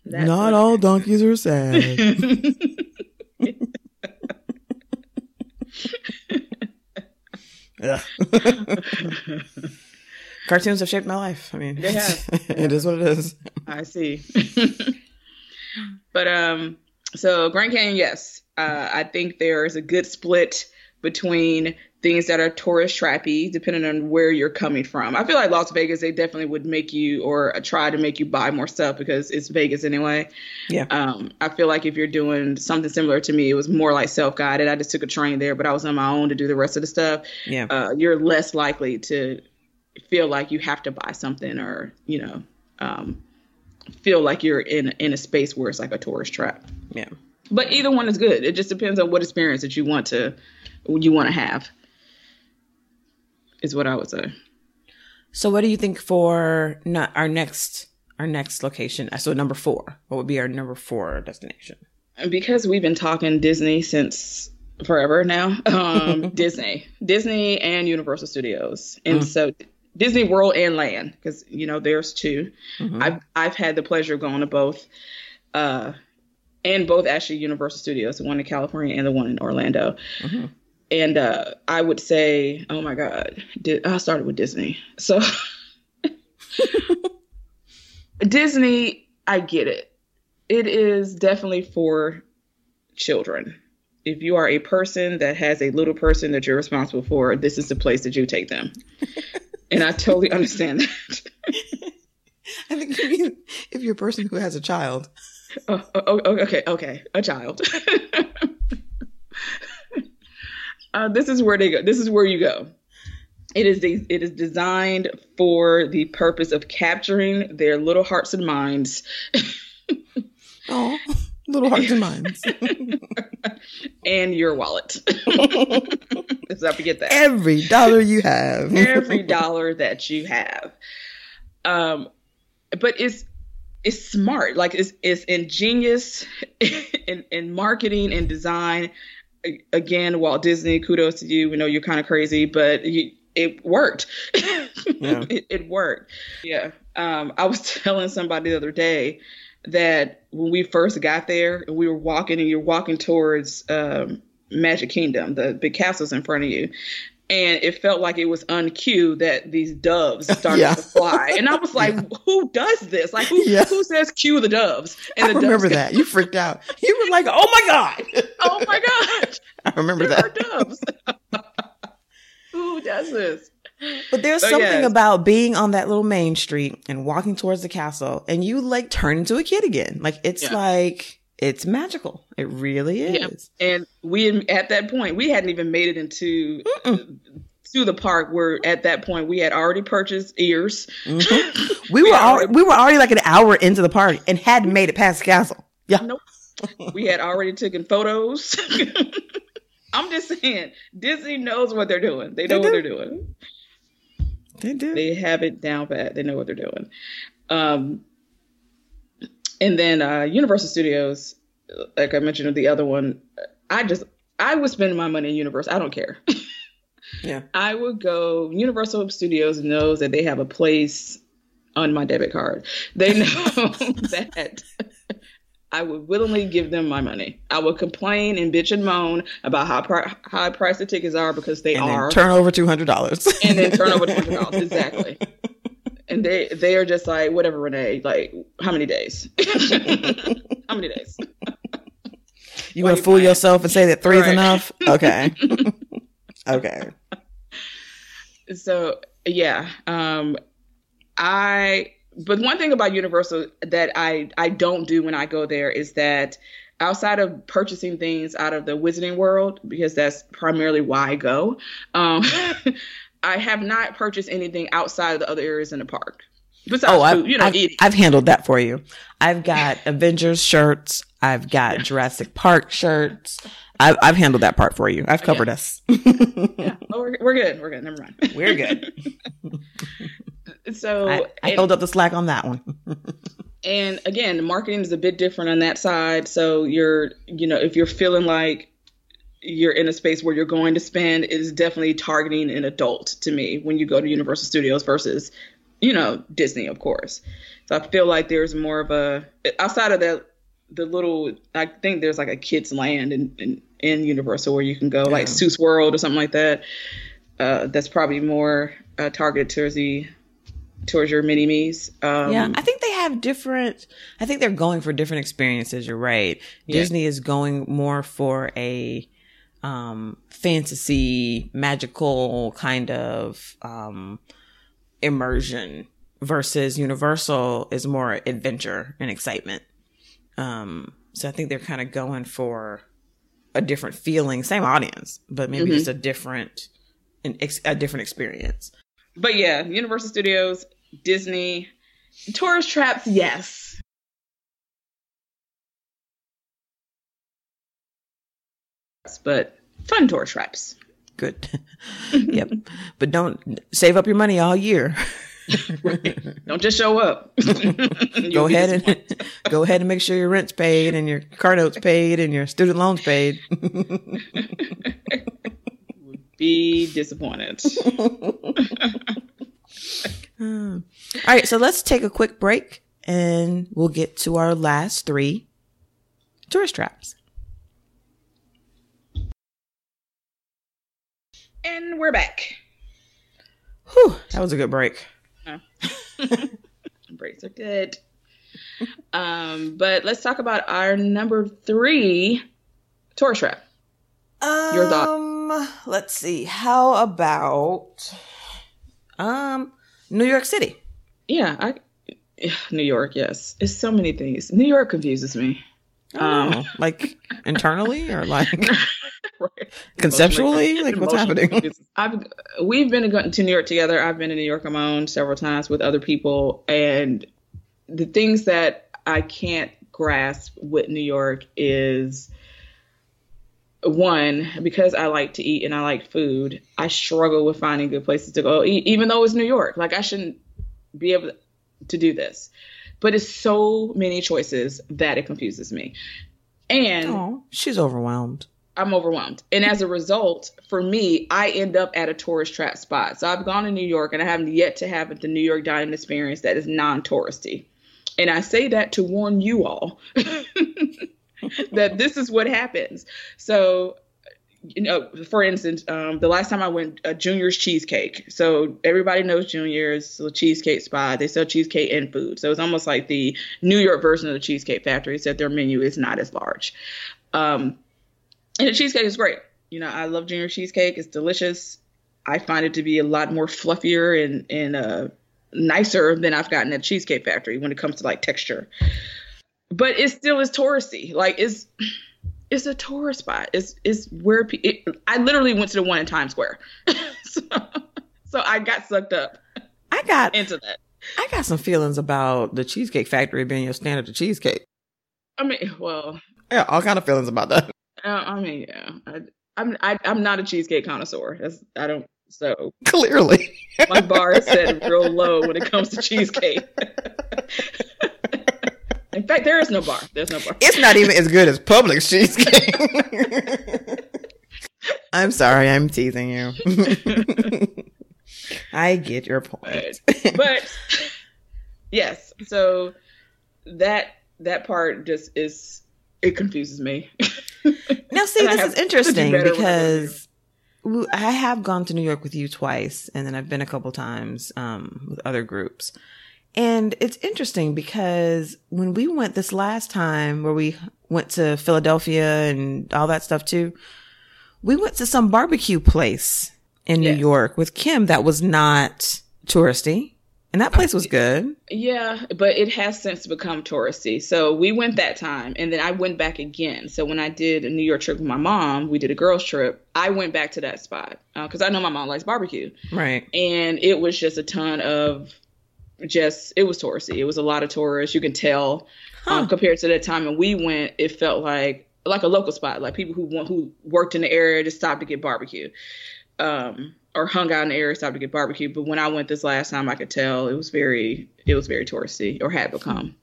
[0.05, 1.83] That's not all donkeys are sad.
[7.81, 7.99] Yeah.
[10.47, 11.53] Cartoons have shaped my life.
[11.53, 12.15] I mean, yeah,
[12.49, 13.35] it is what it is.
[13.67, 14.23] I see.
[16.13, 16.77] but um,
[17.15, 20.65] so Grand Canyon, yes, uh, I think there is a good split
[21.01, 25.15] between things that are tourist trappy, depending on where you're coming from.
[25.15, 28.27] I feel like Las Vegas, they definitely would make you or try to make you
[28.27, 30.29] buy more stuff because it's Vegas anyway.
[30.69, 30.85] Yeah.
[30.91, 34.09] Um, I feel like if you're doing something similar to me, it was more like
[34.09, 34.67] self guided.
[34.67, 36.55] I just took a train there, but I was on my own to do the
[36.55, 37.23] rest of the stuff.
[37.47, 37.65] Yeah.
[37.69, 39.41] Uh, you're less likely to
[40.09, 42.43] feel like you have to buy something or, you know,
[42.79, 43.23] um,
[44.01, 46.63] feel like you're in in a space where it's like a tourist trap.
[46.91, 47.09] Yeah.
[47.51, 48.43] But either one is good.
[48.43, 50.35] It just depends on what experience that you want to
[50.87, 51.67] you want to have
[53.61, 54.31] is what I would say.
[55.31, 57.87] So, what do you think for our next
[58.19, 59.09] our next location?
[59.17, 59.99] So, number four.
[60.07, 61.77] What would be our number four destination?
[62.29, 64.49] Because we've been talking Disney since
[64.85, 65.57] forever now.
[65.65, 69.23] Um, Disney, Disney, and Universal Studios, and mm.
[69.23, 69.51] so
[69.97, 73.03] Disney World and Land, because you know there's 2 mm-hmm.
[73.03, 74.85] I've I've had the pleasure of going to both,
[75.53, 75.93] uh,
[76.65, 79.95] and both actually Universal Studios, the one in California and the one in Orlando.
[80.19, 80.47] Mm-hmm
[80.91, 84.77] and uh, I would say, oh my God, did, I started with Disney.
[84.97, 85.19] So
[88.19, 89.91] Disney, I get it.
[90.47, 92.23] It is definitely for
[92.95, 93.59] children.
[94.03, 97.57] If you are a person that has a little person that you're responsible for, this
[97.57, 98.71] is the place that you take them.
[99.71, 101.21] and I totally understand that.
[102.69, 103.37] I think you
[103.71, 105.09] if you're a person who has a child.
[105.67, 107.61] Oh, oh, oh okay, okay, a child.
[110.93, 111.81] uh, this is where they go.
[111.81, 112.67] This is where you go.
[113.53, 118.45] It is de- it is designed for the purpose of capturing their little hearts and
[118.45, 119.03] minds.
[120.69, 120.97] oh,
[121.47, 122.43] little hearts and minds.
[124.05, 124.97] and your wallet.
[126.49, 127.13] Let's not forget that.
[127.13, 128.75] Every dollar you have.
[128.75, 130.73] Every dollar that you have.
[131.63, 132.09] Um,
[132.71, 133.23] but it's
[133.85, 134.57] it's smart.
[134.57, 136.25] Like it's it's ingenious
[136.59, 138.91] in, in marketing and design
[139.73, 141.49] again, Walt Disney, kudos to you.
[141.49, 144.07] We know you're kind of crazy, but you, it worked.
[144.87, 145.25] Yeah.
[145.29, 146.11] it, it, worked.
[146.43, 146.71] Yeah.
[146.95, 149.19] Um, I was telling somebody the other day
[149.65, 154.21] that when we first got there, and we were walking and you're walking towards um,
[154.51, 156.69] Magic Kingdom, the big castles in front of you.
[157.27, 160.75] And it felt like it was on cue that these doves started yeah.
[160.75, 162.17] to fly, and I was like, yeah.
[162.25, 163.13] "Who does this?
[163.13, 163.65] Like, who yeah.
[163.65, 165.93] who says cue the doves?" And I the remember that.
[165.93, 166.61] You freaked out.
[166.83, 168.27] You were like, "Oh my god!
[168.41, 170.35] oh my god!" I remember there that.
[170.35, 170.83] doves.
[172.51, 173.49] who does this?
[174.11, 174.89] But there's something yes.
[174.89, 178.89] about being on that little main street and walking towards the castle, and you like
[178.89, 179.97] turn into a kid again.
[180.01, 182.25] Like it's like it's magical.
[182.37, 183.49] It really is.
[183.59, 183.67] Yeah.
[183.67, 187.19] And we at that point we hadn't even made it into Mm-mm.
[187.73, 190.87] to the park where at that point we had already purchased ears.
[191.05, 191.71] Mm-hmm.
[191.91, 194.73] We, we, were already, we were already like an hour into the park and hadn't
[194.73, 195.63] made it past the castle.
[195.87, 195.99] Yeah.
[195.99, 196.19] Nope.
[196.95, 198.55] we had already taken photos.
[199.93, 202.33] I'm just saying, Disney knows what they're doing.
[202.33, 203.35] They know they what they're doing.
[204.61, 204.95] They do.
[204.95, 206.15] They have it down pat.
[206.15, 206.89] They know what they're doing.
[207.51, 208.01] Um,
[209.61, 211.35] and then uh, Universal Studios,
[211.97, 213.21] like I mentioned, the other one,
[213.69, 214.03] I just
[214.39, 215.73] I would spend my money in Universal.
[215.73, 216.17] I don't care.
[217.23, 217.43] Yeah.
[217.53, 218.49] I would go.
[218.51, 221.19] Universal Studios knows that they have a place
[221.75, 222.65] on my debit card.
[222.95, 224.63] They know that
[225.71, 227.39] I would willingly give them my money.
[227.51, 231.31] I would complain and bitch and moan about how pri- high price the tickets are
[231.31, 233.27] because they And are, then turn over two hundred dollars.
[233.43, 235.17] and then turn over two hundred dollars exactly.
[236.07, 238.01] And they they are just like whatever, Renee.
[238.03, 239.27] Like how many days?
[240.69, 241.17] how many days?
[242.73, 243.25] You Why want you to fool playing?
[243.25, 244.71] yourself and say that three is enough?
[244.87, 245.33] Okay.
[246.47, 246.91] okay.
[248.53, 250.37] so yeah um
[251.17, 251.91] i
[252.25, 255.93] but one thing about universal that i i don't do when i go there is
[255.93, 256.37] that
[256.79, 261.57] outside of purchasing things out of the wizarding world because that's primarily why i go
[261.95, 262.23] um
[263.25, 266.21] i have not purchased anything outside of the other areas in the park
[266.67, 268.81] besides Oh, I've, food, you know I've, eating I've handled that for you.
[269.21, 271.03] I've got Avengers shirts.
[271.21, 273.37] I've got Jurassic Park shirts.
[273.79, 275.03] I've, I've handled that part for you.
[275.07, 275.81] I've covered us.
[275.87, 278.93] yeah oh, we're, we're good we're good never mind We're good.
[280.75, 282.61] so I, I and- held up the slack on that one.
[283.63, 287.75] and again marketing is a bit different on that side so you're you know if
[287.75, 288.69] you're feeling like
[289.47, 293.31] you're in a space where you're going to spend is definitely targeting an adult to
[293.31, 295.31] me when you go to universal studios versus
[295.81, 297.21] you know disney of course
[297.67, 299.25] so i feel like there's more of a
[299.59, 300.25] outside of that
[300.71, 304.75] the little i think there's like a kids land in in, in universal where you
[304.75, 305.33] can go like Yeah.
[305.33, 306.63] seuss world or something like that
[307.39, 310.07] uh, that's probably more uh, targeted towards the
[310.87, 313.87] towards your mini me's um, yeah, I think they have different.
[314.19, 315.85] I think they're going for different experiences.
[315.87, 316.39] You're right.
[316.67, 316.79] Yeah.
[316.79, 319.07] Disney is going more for a
[319.65, 324.19] um, fantasy, magical kind of um,
[325.01, 325.87] immersion,
[326.21, 329.63] versus Universal is more adventure and excitement.
[330.37, 332.81] Um, so I think they're kind of going for
[333.53, 335.73] a different feeling, same audience, but maybe Mhm.
[335.75, 336.67] just a different,
[337.23, 338.71] an ex- a different experience.
[339.15, 340.65] But yeah, Universal Studios,
[341.03, 341.69] Disney,
[342.33, 343.64] tourist traps, yes.
[349.23, 350.75] But fun tourist traps.
[351.17, 351.47] Good.
[352.11, 352.51] yep.
[352.99, 354.95] But don't save up your money all year.
[356.47, 357.35] Don't just show up.
[358.33, 361.77] go ahead and go ahead and make sure your rent's paid and your car notes
[361.77, 363.39] paid and your student loans paid.
[366.37, 367.61] be disappointed.
[370.39, 370.81] All
[371.27, 375.47] right, so let's take a quick break and we'll get to our last three
[376.49, 377.15] tourist traps.
[381.65, 382.55] And we're back.
[383.91, 385.05] Whew, that was a good break.
[387.11, 387.97] Breaks are good.
[389.13, 392.43] Um, but let's talk about our number three
[393.15, 393.63] tourist trap.
[394.41, 395.09] Your thought.
[395.09, 396.43] Um, let's see.
[396.43, 398.13] How about
[399.17, 399.71] um
[400.09, 400.75] New York City?
[401.27, 401.73] Yeah, I
[402.71, 403.55] New York, yes.
[403.59, 404.51] It's so many things.
[404.51, 405.63] New York confuses me.
[406.17, 408.47] Um, Oh, like internally or like
[409.39, 409.73] Right.
[409.97, 410.81] conceptually?
[410.81, 411.49] Like what's happening?
[411.49, 411.81] confused.
[411.95, 412.25] I've
[412.63, 414.01] we've been to to New York together.
[414.01, 417.25] I've been to New York on my own several times with other people, and
[417.89, 422.29] the things that I can't grasp with New York is
[423.83, 426.61] one because I like to eat and I like food.
[426.77, 429.77] I struggle with finding good places to go even though it's New York.
[429.77, 430.37] Like I shouldn't
[430.97, 431.31] be able
[431.89, 432.49] to do this,
[432.99, 435.93] but it's so many choices that it confuses me.
[436.69, 438.47] And Oh, she's overwhelmed.
[438.77, 439.41] I'm overwhelmed.
[439.51, 443.19] And as a result, for me, I end up at a tourist trap spot.
[443.19, 445.63] So I've gone to New York and I haven't yet to have the New York
[445.63, 447.65] dining experience that is non touristy.
[448.17, 453.05] And I say that to warn you all that this is what happens.
[453.37, 453.97] So,
[454.75, 458.25] you know, for instance, um, the last time I went, uh, Junior's Cheesecake.
[458.29, 461.19] So everybody knows Junior's a cheesecake spot.
[461.19, 462.39] They sell cheesecake and food.
[462.39, 465.81] So it's almost like the New York version of the Cheesecake Factory, except their menu
[465.81, 466.73] is not as large.
[467.33, 467.77] Um,
[468.59, 469.39] and the cheesecake is great.
[469.69, 470.97] You know, I love Junior cheesecake.
[470.97, 471.77] It's delicious.
[472.25, 475.07] I find it to be a lot more fluffier and and uh,
[475.53, 478.67] nicer than I've gotten at Cheesecake Factory when it comes to like texture.
[479.69, 481.13] But it still is touristy.
[481.13, 481.67] Like it's
[482.51, 483.49] it's a tourist spot.
[483.53, 486.59] It's it's where pe- it, I literally went to the one in Times Square,
[487.23, 487.41] so,
[488.25, 489.37] so I got sucked up
[489.91, 490.77] I got into that.
[491.17, 494.65] I got some feelings about the Cheesecake Factory being your standard of cheesecake.
[495.37, 496.19] I mean, well,
[496.51, 497.69] Yeah, all kind of feelings about that.
[498.03, 499.19] uh, I mean, yeah, I,
[499.57, 501.37] I'm I, I'm not a cheesecake connoisseur.
[501.39, 502.05] That's, I don't.
[502.29, 503.53] So Clearly.
[503.89, 506.63] my bar is set real low when it comes to cheesecake.
[509.25, 509.99] In fact, there is no bar.
[510.13, 510.55] There's no bar.
[510.61, 512.75] It's not even as good as Publix cheesecake.
[515.13, 516.53] I'm sorry, I'm teasing you.
[518.71, 519.99] I get your point.
[520.35, 520.77] but
[521.91, 522.93] yes, so
[523.65, 524.09] that
[524.41, 525.81] that part just is
[526.21, 527.09] it confuses me.
[528.11, 530.27] now, see, this is interesting because
[531.11, 533.91] I have gone to New York with you twice, and then I've been a couple
[533.91, 535.93] times um, with other groups.
[536.55, 540.77] And it's interesting because when we went this last time where we
[541.09, 543.73] went to Philadelphia and all that stuff too,
[544.63, 546.51] we went to some barbecue place
[546.85, 547.01] in.
[547.01, 550.13] New York with Kim that was not touristy.
[550.53, 551.53] And that place was good.
[551.69, 554.21] Yeah, but it has since become touristy.
[554.21, 556.87] So we went that time and then I went back again.
[556.87, 559.43] So when I did a New York trip with my mom, we did a girls
[559.43, 559.85] trip.
[559.95, 562.71] I went back to that spot because uh, I know my mom likes barbecue.
[562.89, 563.27] Right.
[563.33, 565.33] And it was just a ton of
[566.07, 567.17] just, it was touristy.
[567.17, 568.15] It was a lot of tourists.
[568.15, 568.87] You can tell
[569.23, 569.35] huh.
[569.35, 570.27] um, compared to that time.
[570.27, 573.71] And we went, it felt like, like a local spot, like people who want, who
[573.83, 575.69] worked in the area just stopped to get barbecue.
[576.37, 578.71] Um, or hung out in the area, stopped to get barbecue.
[578.73, 581.67] But when I went this last time, I could tell it was very, it was
[581.67, 583.15] very touristy or had become.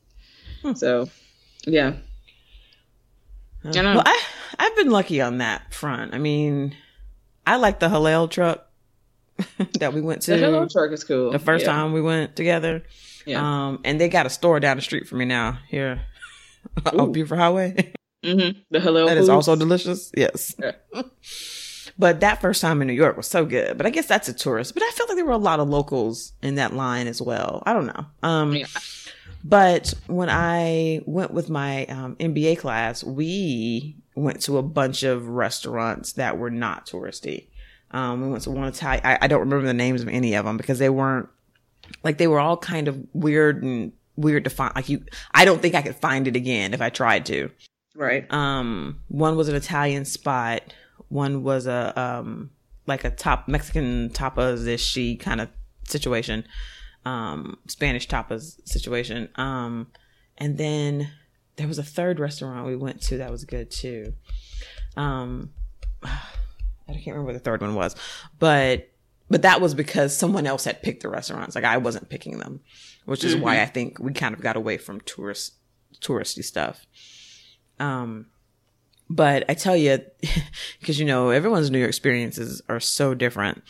[0.63, 0.73] Hmm.
[0.73, 1.11] So,
[1.67, 1.93] yeah.
[3.65, 4.23] Uh, well, I
[4.59, 6.15] I've been lucky on that front.
[6.15, 6.75] I mean,
[7.47, 8.67] I like the Halal truck
[9.81, 10.37] that we went to.
[10.37, 11.31] The Halal truck is cool.
[11.33, 11.73] The first yeah.
[11.73, 12.83] time we went together.
[13.27, 13.41] Yeah.
[13.41, 16.03] Um, and they got a store down the street from me now here
[16.87, 17.93] off Buford Highway.
[18.25, 18.61] Mm-hmm.
[18.71, 19.07] The Halal.
[19.07, 19.23] That foods.
[19.23, 20.11] is also delicious.
[20.17, 20.55] Yes.
[20.59, 20.73] Yeah.
[21.99, 23.77] But that first time in New York was so good.
[23.77, 24.73] But I guess that's a tourist.
[24.75, 27.63] But I felt like there were a lot of locals in that line as well.
[27.67, 28.07] I don't know.
[28.23, 28.67] Um, yeah.
[29.45, 35.29] But when I went with my um, MBA class, we went to a bunch of
[35.29, 37.49] restaurants that were not touristy.
[37.93, 39.05] Um, we went to one Italian.
[39.05, 41.29] I, I don't remember the names of any of them because they weren't
[42.03, 44.75] like they were all kind of weird and weird to find.
[44.75, 47.51] Like you, I don't think I could find it again if I tried to.
[47.95, 48.31] Right.
[48.33, 50.63] Um, one was an Italian spot.
[51.09, 52.51] One was a um
[52.87, 55.49] like a top Mexican tapas ish kind of
[55.87, 56.45] situation,
[57.05, 59.29] um, Spanish tapas situation.
[59.37, 59.89] Um,
[60.39, 61.11] and then
[61.57, 64.15] there was a third restaurant we went to that was good too.
[64.97, 65.51] Um,
[66.93, 67.97] I can't remember what the third one was,
[68.39, 68.89] but
[69.29, 71.55] but that was because someone else had picked the restaurants.
[71.55, 72.61] Like I wasn't picking them,
[73.07, 73.45] which is mm-hmm.
[73.45, 75.55] why I think we kind of got away from tourist
[76.01, 76.87] touristy stuff.
[77.79, 78.27] Um,
[79.09, 79.99] but I tell you,
[80.81, 83.63] because you know, everyone's New York experiences are so different.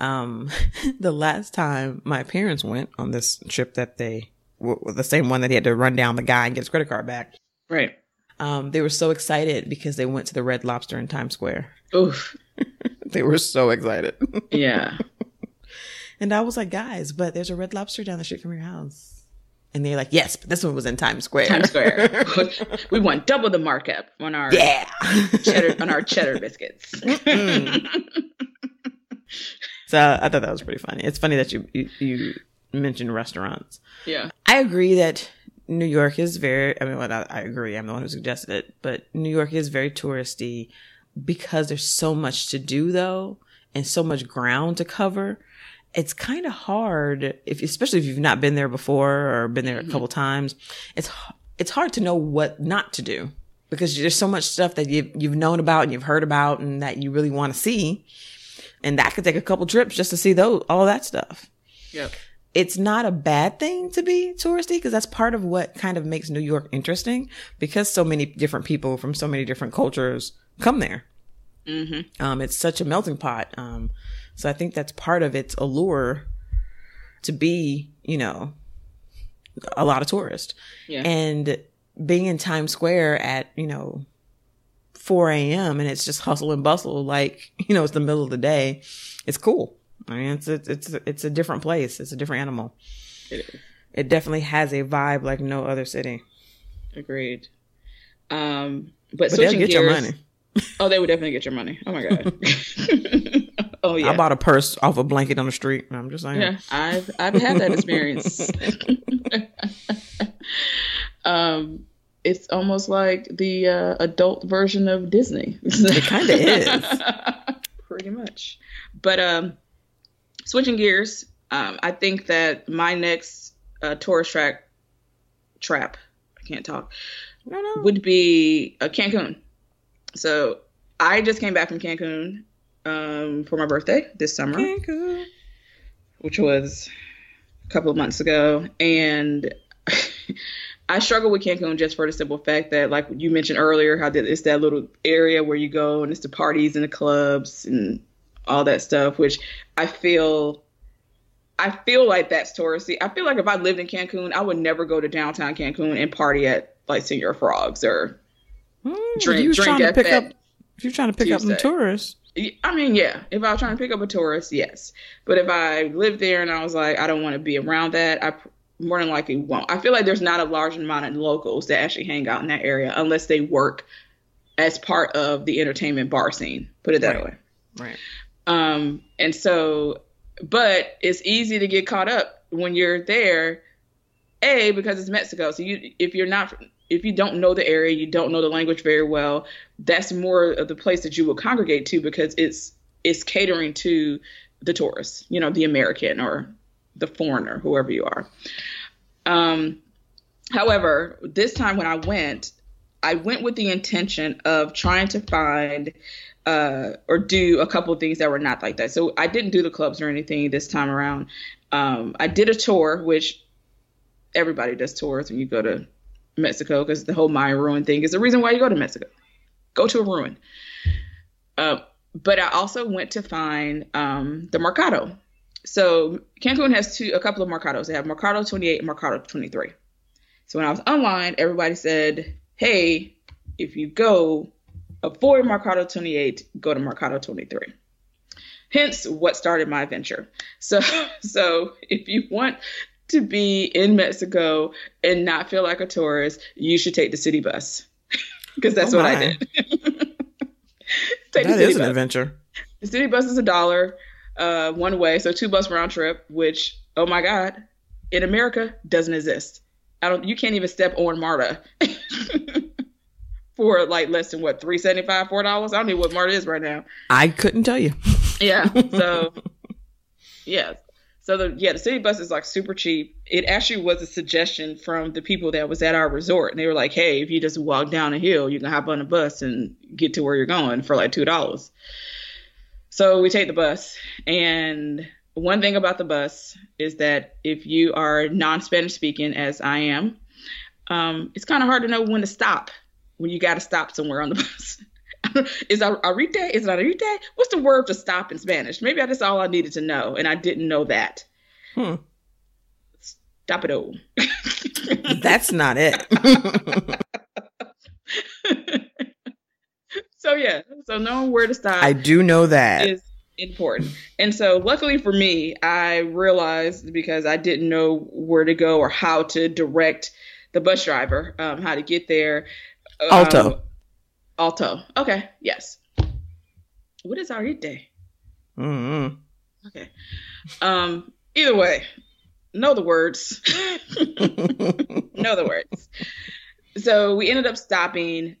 [0.00, 0.50] Um,
[1.00, 5.42] the last time my parents went on this trip that they were the same one
[5.42, 7.34] that he had to run down the guy and get his credit card back.
[7.68, 7.96] Right.
[8.38, 11.72] Um, they were so excited because they went to the Red Lobster in Times Square.
[11.94, 12.36] Oof.
[13.06, 14.16] they were so excited.
[14.50, 14.98] Yeah.
[16.20, 18.62] and I was like, guys, but there's a Red Lobster down the street from your
[18.62, 19.12] house.
[19.74, 21.48] And they're like, yes, but this one was in Times Square.
[21.48, 22.24] Times Square.
[22.90, 24.88] we want double the markup on our yeah
[25.42, 26.92] cheddar on our cheddar biscuits.
[29.86, 31.04] so I thought that was pretty funny.
[31.04, 32.34] It's funny that you, you, you
[32.72, 33.80] mentioned restaurants.
[34.06, 35.30] Yeah, I agree that
[35.68, 36.80] New York is very.
[36.80, 37.76] I mean, well, I, I agree.
[37.76, 40.70] I'm the one who suggested it, but New York is very touristy
[41.24, 43.38] because there's so much to do though,
[43.74, 45.38] and so much ground to cover
[45.96, 49.78] it's kind of hard if especially if you've not been there before or been there
[49.78, 49.90] a mm-hmm.
[49.90, 50.54] couple times
[50.94, 51.10] it's
[51.58, 53.30] it's hard to know what not to do
[53.70, 56.82] because there's so much stuff that you've, you've known about and you've heard about and
[56.82, 58.04] that you really want to see
[58.84, 61.50] and that could take a couple trips just to see those all that stuff
[61.90, 62.08] yeah
[62.54, 66.06] it's not a bad thing to be touristy because that's part of what kind of
[66.06, 70.80] makes New York interesting because so many different people from so many different cultures come
[70.80, 71.04] there.
[71.66, 72.22] Mm-hmm.
[72.22, 73.52] Um, it's such a melting pot.
[73.56, 73.90] Um,
[74.34, 76.26] so I think that's part of its allure
[77.22, 78.52] to be, you know,
[79.76, 80.54] a lot of tourists.
[80.86, 81.02] Yeah.
[81.02, 81.58] And
[82.04, 84.04] being in Times Square at, you know,
[84.94, 85.80] 4 a.m.
[85.80, 88.82] and it's just hustle and bustle, like, you know, it's the middle of the day.
[89.26, 89.76] It's cool.
[90.08, 91.98] I mean, it's, it's, it's, it's a different place.
[91.98, 92.74] It's a different animal.
[93.30, 93.60] It is.
[93.92, 96.22] It definitely has a vibe like no other city.
[96.94, 97.48] Agreed.
[98.30, 100.12] Um, but, but they'll get gears, your money.
[100.80, 101.78] Oh, they would definitely get your money.
[101.86, 102.32] Oh my god.
[103.86, 104.10] Oh yeah.
[104.10, 105.86] I bought a purse off a blanket on the street.
[105.92, 106.40] I'm just saying.
[106.40, 108.50] Yeah, I've I've had that experience.
[111.24, 111.86] um,
[112.24, 115.60] it's almost like the uh, adult version of Disney.
[115.62, 117.02] it kind of is.
[117.88, 118.58] Pretty much.
[119.00, 119.56] But um,
[120.44, 124.64] switching gears, um, I think that my next uh, tourist track
[125.60, 125.96] trap,
[126.40, 126.92] I can't talk,
[127.44, 127.82] no, no.
[127.82, 129.36] would be uh, Cancun.
[130.16, 130.58] So
[130.98, 132.44] I just came back from Cancun
[132.84, 135.24] um, for my birthday this summer, Cancun.
[136.18, 136.88] which was
[137.66, 139.52] a couple of months ago, and
[140.88, 144.08] I struggle with Cancun just for the simple fact that, like you mentioned earlier, how
[144.08, 148.00] it's that little area where you go and it's the parties and the clubs and
[148.46, 149.38] all that stuff, which
[149.76, 150.62] I feel.
[151.58, 152.98] I feel like that's touristy.
[153.00, 155.98] I feel like if I lived in Cancun, I would never go to downtown Cancun
[155.98, 158.20] and party at like Señor Frogs or
[158.86, 160.24] mm, drink drink at pick up,
[160.78, 161.52] If you're trying to pick Tuesday.
[161.52, 162.16] up some tourists,
[162.64, 163.22] I mean, yeah.
[163.30, 164.92] If I was trying to pick up a tourist, yes.
[165.24, 167.92] But if I lived there and I was like, I don't want to be around
[167.92, 168.34] that, I
[168.78, 169.70] more than likely won't.
[169.70, 172.48] I feel like there's not a large amount of locals that actually hang out in
[172.48, 173.86] that area unless they work
[174.58, 176.68] as part of the entertainment bar scene.
[176.82, 177.24] Put it that right.
[177.24, 177.34] way.
[177.78, 177.96] Right.
[178.46, 180.02] Um, and so,
[180.42, 183.62] but it's easy to get caught up when you're there.
[184.42, 185.50] A because it's Mexico.
[185.50, 186.52] So you, if you're not,
[186.88, 189.46] if you don't know the area, you don't know the language very well.
[189.78, 192.72] That's more of the place that you will congregate to because it's
[193.04, 194.18] it's catering to
[194.60, 196.54] the tourist, you know, the American or
[196.96, 198.28] the foreigner, whoever you are.
[199.26, 199.78] Um,
[200.52, 202.52] however, this time when I went,
[203.02, 205.92] I went with the intention of trying to find
[206.46, 208.92] uh, or do a couple of things that were not like that.
[208.92, 211.26] So I didn't do the clubs or anything this time around.
[211.72, 213.44] Um, I did a tour, which
[214.34, 215.86] everybody does tours when you go to
[216.36, 219.06] Mexico because the whole Mayan ruin thing is the reason why you go to Mexico.
[219.74, 220.38] Go to a ruin.
[221.58, 221.78] Uh,
[222.14, 225.16] but I also went to find um, the Mercado,
[225.66, 227.88] so Cancun has two a couple of Mercados.
[227.88, 229.72] They have Mercado 28 and Mercado 23.
[230.46, 233.16] So when I was online, everybody said, "Hey,
[233.58, 234.52] if you go
[235.02, 237.74] avoid Mercado 28, go to Mercado 23."
[238.70, 240.28] Hence, what started my adventure.
[240.60, 240.80] So,
[241.20, 242.58] so if you want
[243.08, 247.40] to be in Mexico and not feel like a tourist, you should take the city
[247.40, 247.86] bus
[248.54, 249.38] because that's oh what I did.
[251.32, 251.88] take that is an bus.
[251.88, 252.36] adventure.
[252.80, 253.96] The city bus is a dollar
[254.36, 257.62] uh, one way, so two bus round trip, which oh my god,
[258.10, 259.62] in America doesn't exist.
[260.02, 260.24] I don't.
[260.24, 261.60] You can't even step on MARTA
[263.56, 265.72] for like less than what three seventy five, four dollars.
[265.72, 266.84] I don't know what MARTA is right now.
[267.08, 267.94] I couldn't tell you.
[268.40, 268.68] yeah.
[268.90, 269.32] So
[270.44, 270.74] yeah.
[271.26, 273.16] So the yeah the city bus is like super cheap.
[273.26, 276.66] It actually was a suggestion from the people that was at our resort, and they
[276.66, 279.04] were like, "Hey, if you just walk down a hill, you can hop on a
[279.04, 281.72] bus and get to where you're going for like two dollars."
[282.90, 285.04] So we take the bus, and
[285.34, 290.18] one thing about the bus is that if you are non-Spanish speaking, as I am,
[290.86, 292.70] um, it's kind of hard to know when to stop
[293.16, 294.80] when you got to stop somewhere on the bus.
[295.68, 296.50] is arite?
[296.50, 297.18] Is it arite?
[297.34, 298.82] What's the word to stop in Spanish?
[298.82, 301.24] Maybe that's all I needed to know, and I didn't know that.
[301.74, 301.96] Hmm.
[303.00, 303.94] Stop it all.
[305.22, 306.04] that's not it.
[310.18, 311.82] so yeah, so knowing where to stop.
[311.82, 313.02] I do know that is
[313.38, 313.92] important.
[314.18, 318.88] And so luckily for me, I realized because I didn't know where to go or
[318.88, 320.10] how to direct
[320.52, 322.46] the bus driver, um, how to get there.
[323.00, 323.62] Um, Alto.
[324.96, 325.28] Okay.
[325.40, 325.78] Yes.
[327.02, 327.86] What is Arite?
[328.58, 329.14] Mm-hmm.
[329.68, 329.90] Okay.
[330.60, 331.12] Um.
[331.34, 331.84] Either way,
[332.54, 333.40] know the words.
[333.96, 335.88] know the words.
[336.78, 338.36] So we ended up stopping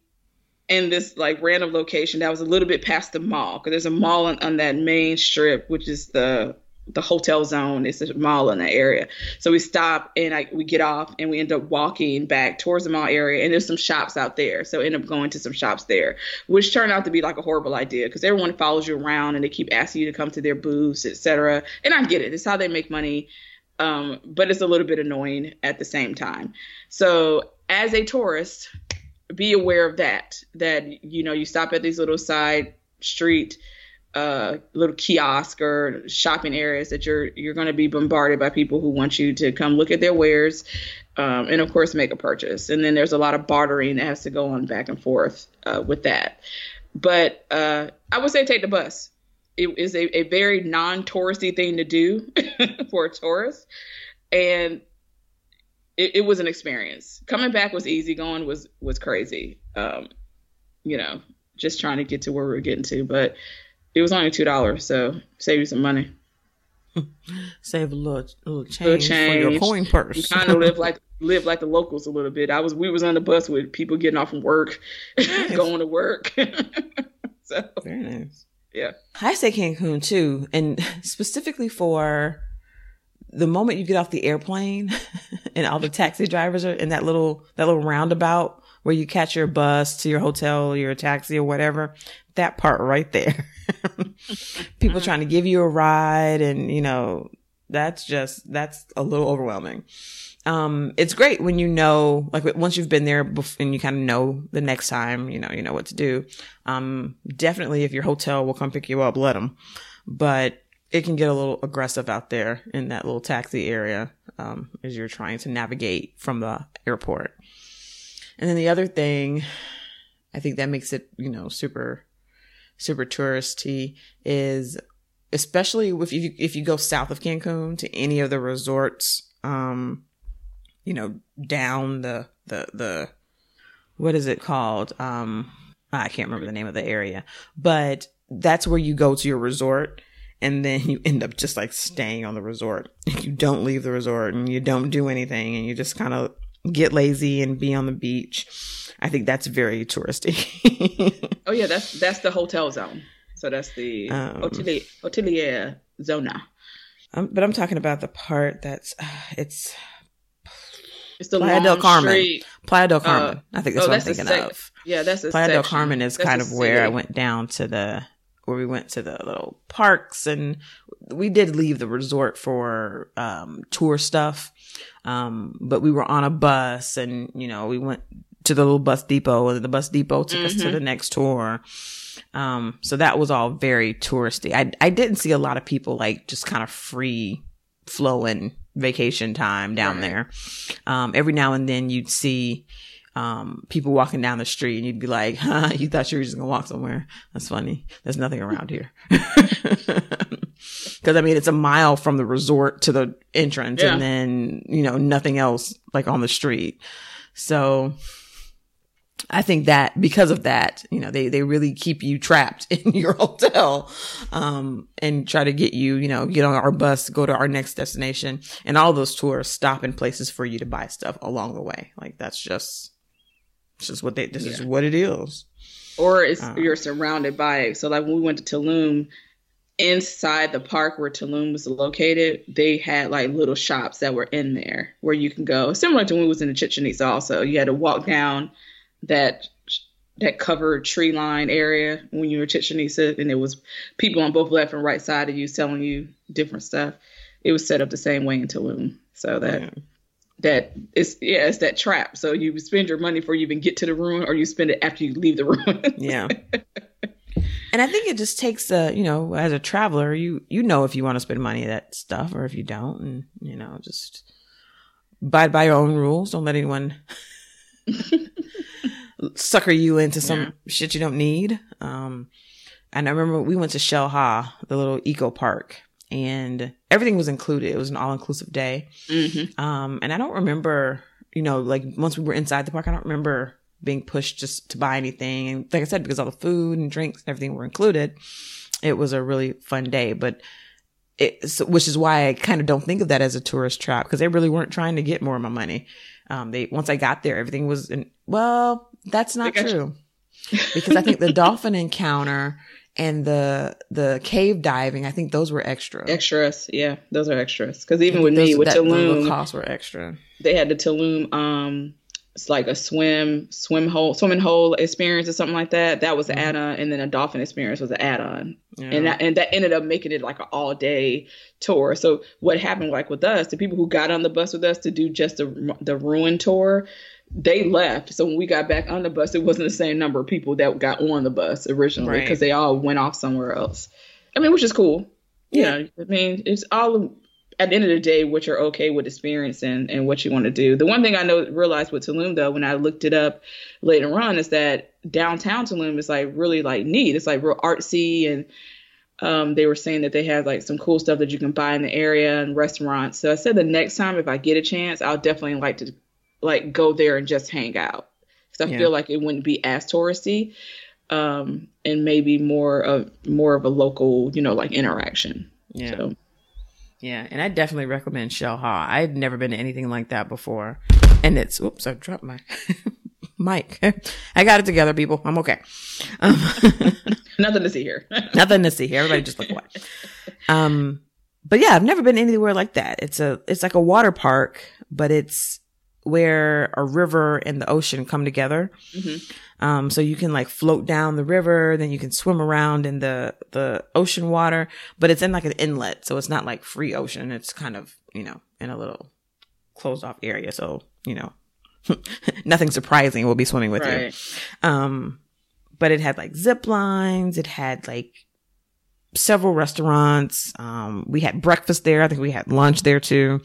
[0.68, 3.86] in this like random location that was a little bit past the mall because there's
[3.86, 6.56] a mall on, on, that main strip which is the
[6.88, 9.08] the hotel zone it's a mall in that area.
[9.38, 12.84] So we stop and I, we get off and we end up walking back towards
[12.84, 14.64] the mall area and there's some shops out there.
[14.64, 16.16] So end up going to some shops there
[16.46, 19.44] which turned out to be like a horrible idea because everyone follows you around and
[19.44, 22.32] they keep asking you to come to their booths etc and i get it.
[22.32, 23.28] It's how they make money
[23.78, 26.54] um, but it's a little bit annoying at the same time.
[26.88, 28.70] So as a tourist
[29.34, 30.42] be aware of that.
[30.54, 33.58] That you know, you stop at these little side street,
[34.16, 38.80] uh, little kiosk or shopping areas that you're you're going to be bombarded by people
[38.80, 40.64] who want you to come look at their wares,
[41.18, 42.70] um, and of course make a purchase.
[42.70, 45.46] And then there's a lot of bartering that has to go on back and forth
[45.66, 46.40] uh, with that.
[46.94, 49.10] But uh, I would say take the bus.
[49.58, 52.32] It is a, a very non-touristy thing to do
[52.90, 53.66] for a tourist,
[54.32, 54.80] and
[55.98, 57.22] it, it, was an experience.
[57.26, 58.14] Coming back was easy.
[58.14, 59.58] Going was was crazy.
[59.74, 60.08] Um,
[60.84, 61.20] you know,
[61.54, 63.36] just trying to get to where we were getting to, but
[63.96, 66.12] it was only two dollars, so save you some money.
[67.62, 69.44] Save a little, little change, little change.
[69.44, 70.16] for your coin purse.
[70.16, 72.50] You kind of live like live like the locals a little bit.
[72.50, 74.78] I was we was on the bus with people getting off from work,
[75.18, 75.56] nice.
[75.56, 76.32] going to work.
[77.44, 78.46] so very nice.
[78.72, 82.40] Yeah, I say Cancun too, and specifically for
[83.30, 84.90] the moment you get off the airplane
[85.54, 89.34] and all the taxi drivers are in that little that little roundabout where you catch
[89.34, 91.94] your bus to your hotel, your taxi or whatever,
[92.36, 93.44] that part right there.
[94.80, 97.28] People trying to give you a ride and you know,
[97.68, 99.84] that's just that's a little overwhelming.
[100.46, 103.96] um, it's great when you know, like once you've been there bef- and you kind
[103.96, 106.24] of know the next time, you know, you know what to do.
[106.64, 109.56] Um, definitely if your hotel will come pick you up, let them.
[110.06, 110.62] But
[110.92, 114.96] it can get a little aggressive out there in that little taxi area, um, as
[114.96, 117.34] you're trying to navigate from the airport.
[118.38, 119.42] And then the other thing,
[120.32, 122.04] I think that makes it, you know, super,
[122.76, 124.78] super touristy is
[125.32, 130.04] especially if you, if you go south of Cancun to any of the resorts, um,
[130.84, 133.08] you know, down the, the, the,
[133.96, 134.92] what is it called?
[134.98, 135.50] Um,
[135.92, 137.24] I can't remember the name of the area,
[137.56, 140.00] but that's where you go to your resort
[140.40, 142.88] and then you end up just like staying on the resort.
[143.22, 146.32] You don't leave the resort and you don't do anything and you just kind of
[146.72, 148.92] get lazy and be on the beach.
[149.00, 150.36] I think that's very touristy.
[151.46, 153.02] oh yeah, that's that's the hotel zone.
[153.36, 156.42] So that's the um, hotelier, hotelier zona.
[157.14, 159.74] Um, but I'm talking about the part that's uh, it's
[161.18, 162.10] it's the Playa del Carmen.
[162.10, 162.44] Street.
[162.66, 163.38] Playa del Carmen.
[163.38, 164.72] Uh, I think that's oh, what that's I'm thinking sec- of.
[164.84, 165.50] Yeah, that's Playa section.
[165.50, 168.06] del Carmen is that's kind of where I went down to the
[168.44, 170.58] where we went to the little parks and
[171.12, 174.52] we did leave the resort for um, tour stuff.
[175.04, 178.02] Um, but we were on a bus and you know we went
[178.46, 180.46] to the little bus depot and the bus depot took mm-hmm.
[180.46, 180.72] us to mm-hmm.
[180.72, 181.60] the next tour.
[182.32, 184.52] Um, so that was all very touristy.
[184.52, 187.42] I I didn't see a lot of people like just kind of free
[187.86, 190.02] flowing vacation time down right.
[190.02, 190.30] there.
[190.86, 192.66] Um, every now and then you'd see,
[193.14, 196.24] um, people walking down the street and you'd be like, huh, you thought you were
[196.24, 197.06] just gonna walk somewhere.
[197.32, 197.86] That's funny.
[198.04, 198.92] There's nothing around here.
[201.02, 203.92] Cause I mean, it's a mile from the resort to the entrance yeah.
[203.92, 206.80] and then, you know, nothing else like on the street.
[207.34, 207.94] So
[209.30, 212.92] I think that because of that, you know, they, they really keep you trapped in
[212.92, 213.90] your hotel,
[214.32, 217.48] um, and try to get you, you know, get on our bus, go to our
[217.48, 218.40] next destination.
[218.64, 221.92] And all those tours stop in places for you to buy stuff along the way.
[222.00, 222.92] Like that's just,
[223.78, 224.52] it's just what they, this yeah.
[224.52, 225.46] is what it is.
[225.98, 227.76] Or it's, um, you're surrounded by it.
[227.78, 229.08] So like when we went to Tulum,
[229.78, 234.54] inside the park where Tulum was located, they had like little shops that were in
[234.54, 235.72] there where you can go.
[235.72, 237.42] Similar to when we was in the Chichen Itza also.
[237.42, 238.50] You had to walk down
[239.04, 239.48] that
[240.18, 243.60] that covered tree line area when you were Chichen Itza, and it was
[243.98, 246.94] people on both left and right side of you telling you different stuff.
[247.42, 249.70] It was set up the same way in Tulum, so that yeah.
[250.40, 252.16] that it's yeah, it's that trap.
[252.16, 254.70] So you spend your money before you even get to the ruin, or you spend
[254.70, 255.82] it after you leave the ruin.
[255.98, 256.28] yeah.
[257.72, 260.84] And I think it just takes a, you know, as a traveler, you you know
[260.84, 263.78] if you want to spend money that stuff or if you don't, and you know,
[263.82, 264.32] just
[265.20, 266.30] abide by your own rules.
[266.30, 266.94] Don't let anyone
[269.34, 270.50] sucker you into some yeah.
[270.66, 271.58] shit you don't need.
[271.80, 272.28] Um,
[272.92, 275.80] and I remember we went to Xel-Há, the little eco park,
[276.10, 277.70] and everything was included.
[277.70, 278.88] It was an all inclusive day.
[279.08, 279.60] Mm-hmm.
[279.60, 281.02] Um, and I don't remember,
[281.34, 284.70] you know, like once we were inside the park, I don't remember being pushed just
[284.70, 285.48] to buy anything.
[285.48, 288.16] And like I said, because all the food and drinks and everything were included,
[288.82, 290.12] it was a really fun day.
[290.12, 290.40] But
[291.18, 294.06] it, which is why I kind of don't think of that as a tourist trap
[294.06, 295.86] because they really weren't trying to get more of my money.
[296.28, 299.94] Um, they once I got there, everything was in, well, that's not true.
[300.74, 302.58] because I think the dolphin encounter
[302.96, 306.08] and the the cave diving, I think those were extra.
[306.08, 307.80] Extras, yeah, those are extras.
[307.80, 310.16] Because even with those, me with that, Tulum, the costs were extra.
[310.40, 311.94] They had the Tulum, um,
[312.36, 316.02] it's like a swim swim hole swimming hole experience or something like that.
[316.02, 316.48] That was an mm-hmm.
[316.48, 318.90] add-on, and then a dolphin experience was an add-on, yeah.
[318.90, 321.28] and that, and that ended up making it like an all-day
[321.60, 321.94] tour.
[321.94, 324.76] So what happened, like with us, the people who got on the bus with us
[324.80, 326.86] to do just the the ruin tour,
[327.34, 328.12] they left.
[328.12, 330.56] So when we got back on the bus, it wasn't the same number of people
[330.56, 332.48] that got on the bus originally because right.
[332.48, 333.88] they all went off somewhere else.
[334.36, 335.08] I mean, which is cool.
[335.50, 335.84] Yeah.
[335.98, 337.14] I mean, it's all
[337.58, 340.44] at the end of the day what you're okay with experiencing and what you want
[340.44, 340.76] to do.
[340.76, 343.42] The one thing I know realized with Tulum though, when I looked it up
[343.82, 347.16] later on, is that downtown Tulum is like really like neat.
[347.16, 348.44] It's like real artsy and
[349.20, 351.74] um, they were saying that they had like some cool stuff that you can buy
[351.74, 353.18] in the area and restaurants.
[353.18, 355.94] So I said the next time if I get a chance, I'll definitely like to
[356.42, 358.10] like go there and just hang out
[358.52, 358.78] because I yeah.
[358.78, 360.54] feel like it wouldn't be as touristy,
[361.08, 365.50] um, and maybe more of more of a local, you know, like interaction.
[365.72, 365.96] Yeah.
[365.96, 366.16] So.
[367.00, 368.86] Yeah, and I definitely recommend Xel-Há.
[368.88, 370.78] I'd never been to anything like that before,
[371.22, 372.38] and it's oops, I dropped my
[373.38, 373.78] mic.
[374.34, 375.20] I got it together, people.
[375.24, 375.60] I'm okay.
[376.20, 376.32] Um,
[377.38, 378.06] nothing to see here.
[378.34, 379.00] nothing to see here.
[379.00, 379.62] Everybody just look away.
[380.48, 381.02] Um,
[381.44, 383.00] but yeah, I've never been anywhere like that.
[383.02, 385.60] It's a it's like a water park, but it's
[386.06, 388.70] where a river and the ocean come together.
[388.92, 389.64] Mm-hmm.
[389.64, 393.00] Um, so you can like float down the river, then you can swim around in
[393.00, 396.06] the, the ocean water, but it's in like an inlet.
[396.06, 397.32] So it's not like free ocean.
[397.32, 399.10] It's kind of, you know, in a little
[399.74, 400.52] closed off area.
[400.52, 401.32] So, you know,
[402.44, 403.24] nothing surprising.
[403.26, 404.14] We'll be swimming with Right.
[404.62, 404.68] you.
[404.68, 405.20] Um,
[405.78, 407.36] but it had like zip lines.
[407.38, 408.25] It had like
[409.16, 410.52] several restaurants.
[410.58, 412.02] Um, we had breakfast there.
[412.02, 413.40] I think we had lunch there too.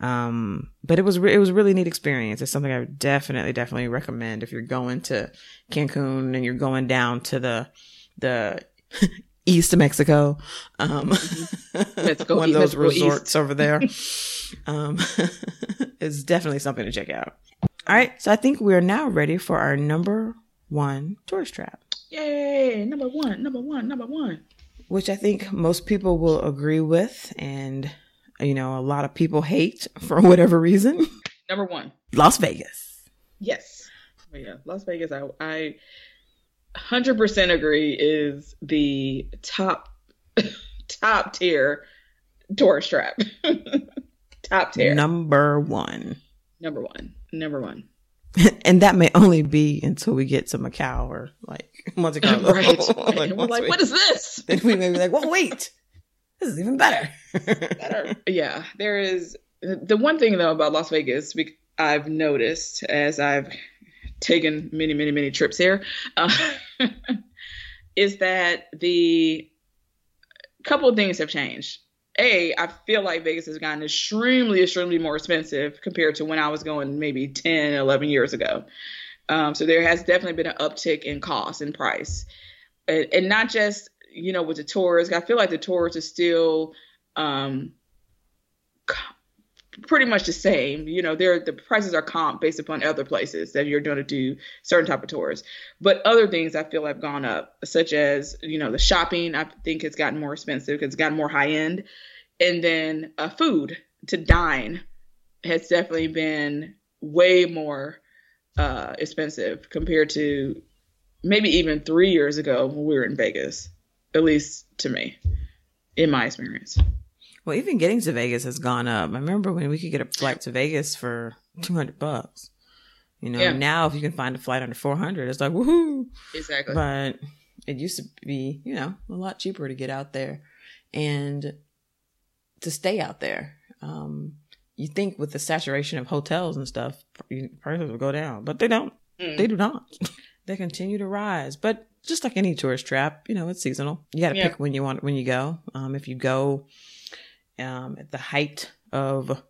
[0.00, 2.42] Um, but it was, re- it was a really neat experience.
[2.42, 5.30] It's something I would definitely, definitely recommend if you're going to
[5.70, 7.68] Cancun and you're going down to the,
[8.18, 8.60] the
[9.46, 10.38] east of Mexico.
[10.78, 11.14] Um,
[11.96, 12.76] Mexico one of those East.
[12.76, 13.80] resorts over there.
[14.66, 14.98] um,
[16.00, 17.36] it's definitely something to check out.
[17.86, 18.20] All right.
[18.20, 20.34] So I think we are now ready for our number
[20.68, 21.80] one tourist trap.
[22.10, 22.84] Yay!
[22.84, 24.44] Number one, number one, number one.
[24.88, 27.90] Which I think most people will agree with, and
[28.40, 31.06] you know, a lot of people hate for whatever reason.
[31.48, 31.92] Number one.
[32.14, 33.04] Las Vegas.
[33.38, 33.88] Yes.
[34.30, 35.12] But yeah, Las Vegas.
[35.12, 35.76] I I
[36.76, 39.88] hundred percent agree is the top
[40.88, 41.84] top tier
[42.56, 43.18] tourist trap.
[44.42, 44.94] top tier.
[44.94, 46.16] Number one.
[46.60, 47.14] Number one.
[47.32, 47.84] Number one.
[48.64, 52.52] and that may only be until we get to Macau or like Monte Carlo.
[52.52, 52.66] right.
[52.96, 54.42] Like, and we're like, we- what is this?
[54.46, 55.70] Then we may be like, well, wait,
[56.40, 57.08] this is even better.
[57.32, 58.16] better.
[58.26, 63.52] yeah, there is the one thing though about Las Vegas we, I've noticed as I've
[64.20, 65.82] taken many, many, many trips here
[66.16, 66.30] uh,
[67.94, 69.48] is that the
[70.64, 71.78] couple of things have changed.
[72.18, 76.48] A, I feel like Vegas has gotten extremely, extremely more expensive compared to when I
[76.48, 78.64] was going maybe 10, 11 years ago.
[79.28, 82.26] Um, so there has definitely been an uptick in cost and price.
[82.88, 85.12] And, and not just, you know, with the tourists.
[85.12, 86.72] I feel like the tourists are still
[87.16, 87.72] um,
[89.82, 90.88] pretty much the same.
[90.88, 94.04] You know, they're, the prices are comp based upon other places that you're going to
[94.04, 95.44] do certain type of tours.
[95.80, 99.44] But other things I feel have gone up, such as, you know, the shopping, I
[99.64, 101.84] think it's gotten more expensive it's gotten more high end.
[102.40, 103.76] And then uh, food
[104.08, 104.80] to dine
[105.44, 107.98] has definitely been way more
[108.58, 110.62] uh, expensive compared to
[111.22, 113.68] maybe even three years ago when we were in Vegas,
[114.14, 115.18] at least to me,
[115.96, 116.78] in my experience.
[117.46, 119.10] Well, even getting to Vegas has gone up.
[119.10, 122.50] I remember when we could get a flight to Vegas for two hundred bucks.
[123.20, 123.52] You know, Yeah.
[123.52, 126.04] now if you can find a flight under four hundred, it's like woohoo.
[126.34, 126.74] Exactly.
[126.74, 127.18] but
[127.66, 130.42] it used to be you know a lot cheaper to get out there
[130.92, 131.54] and
[132.60, 134.34] to stay out there um
[134.76, 137.02] you think with the saturation of hotels and stuff
[137.60, 139.38] prices will go down but they don't Mm.
[139.38, 139.86] they do not
[140.46, 144.20] they continue to rise but just like any tourist trap you know it's seasonal you
[144.20, 144.48] got to Yeah.
[144.48, 146.66] pick when you want when you go um if you go
[147.58, 149.42] um at the height of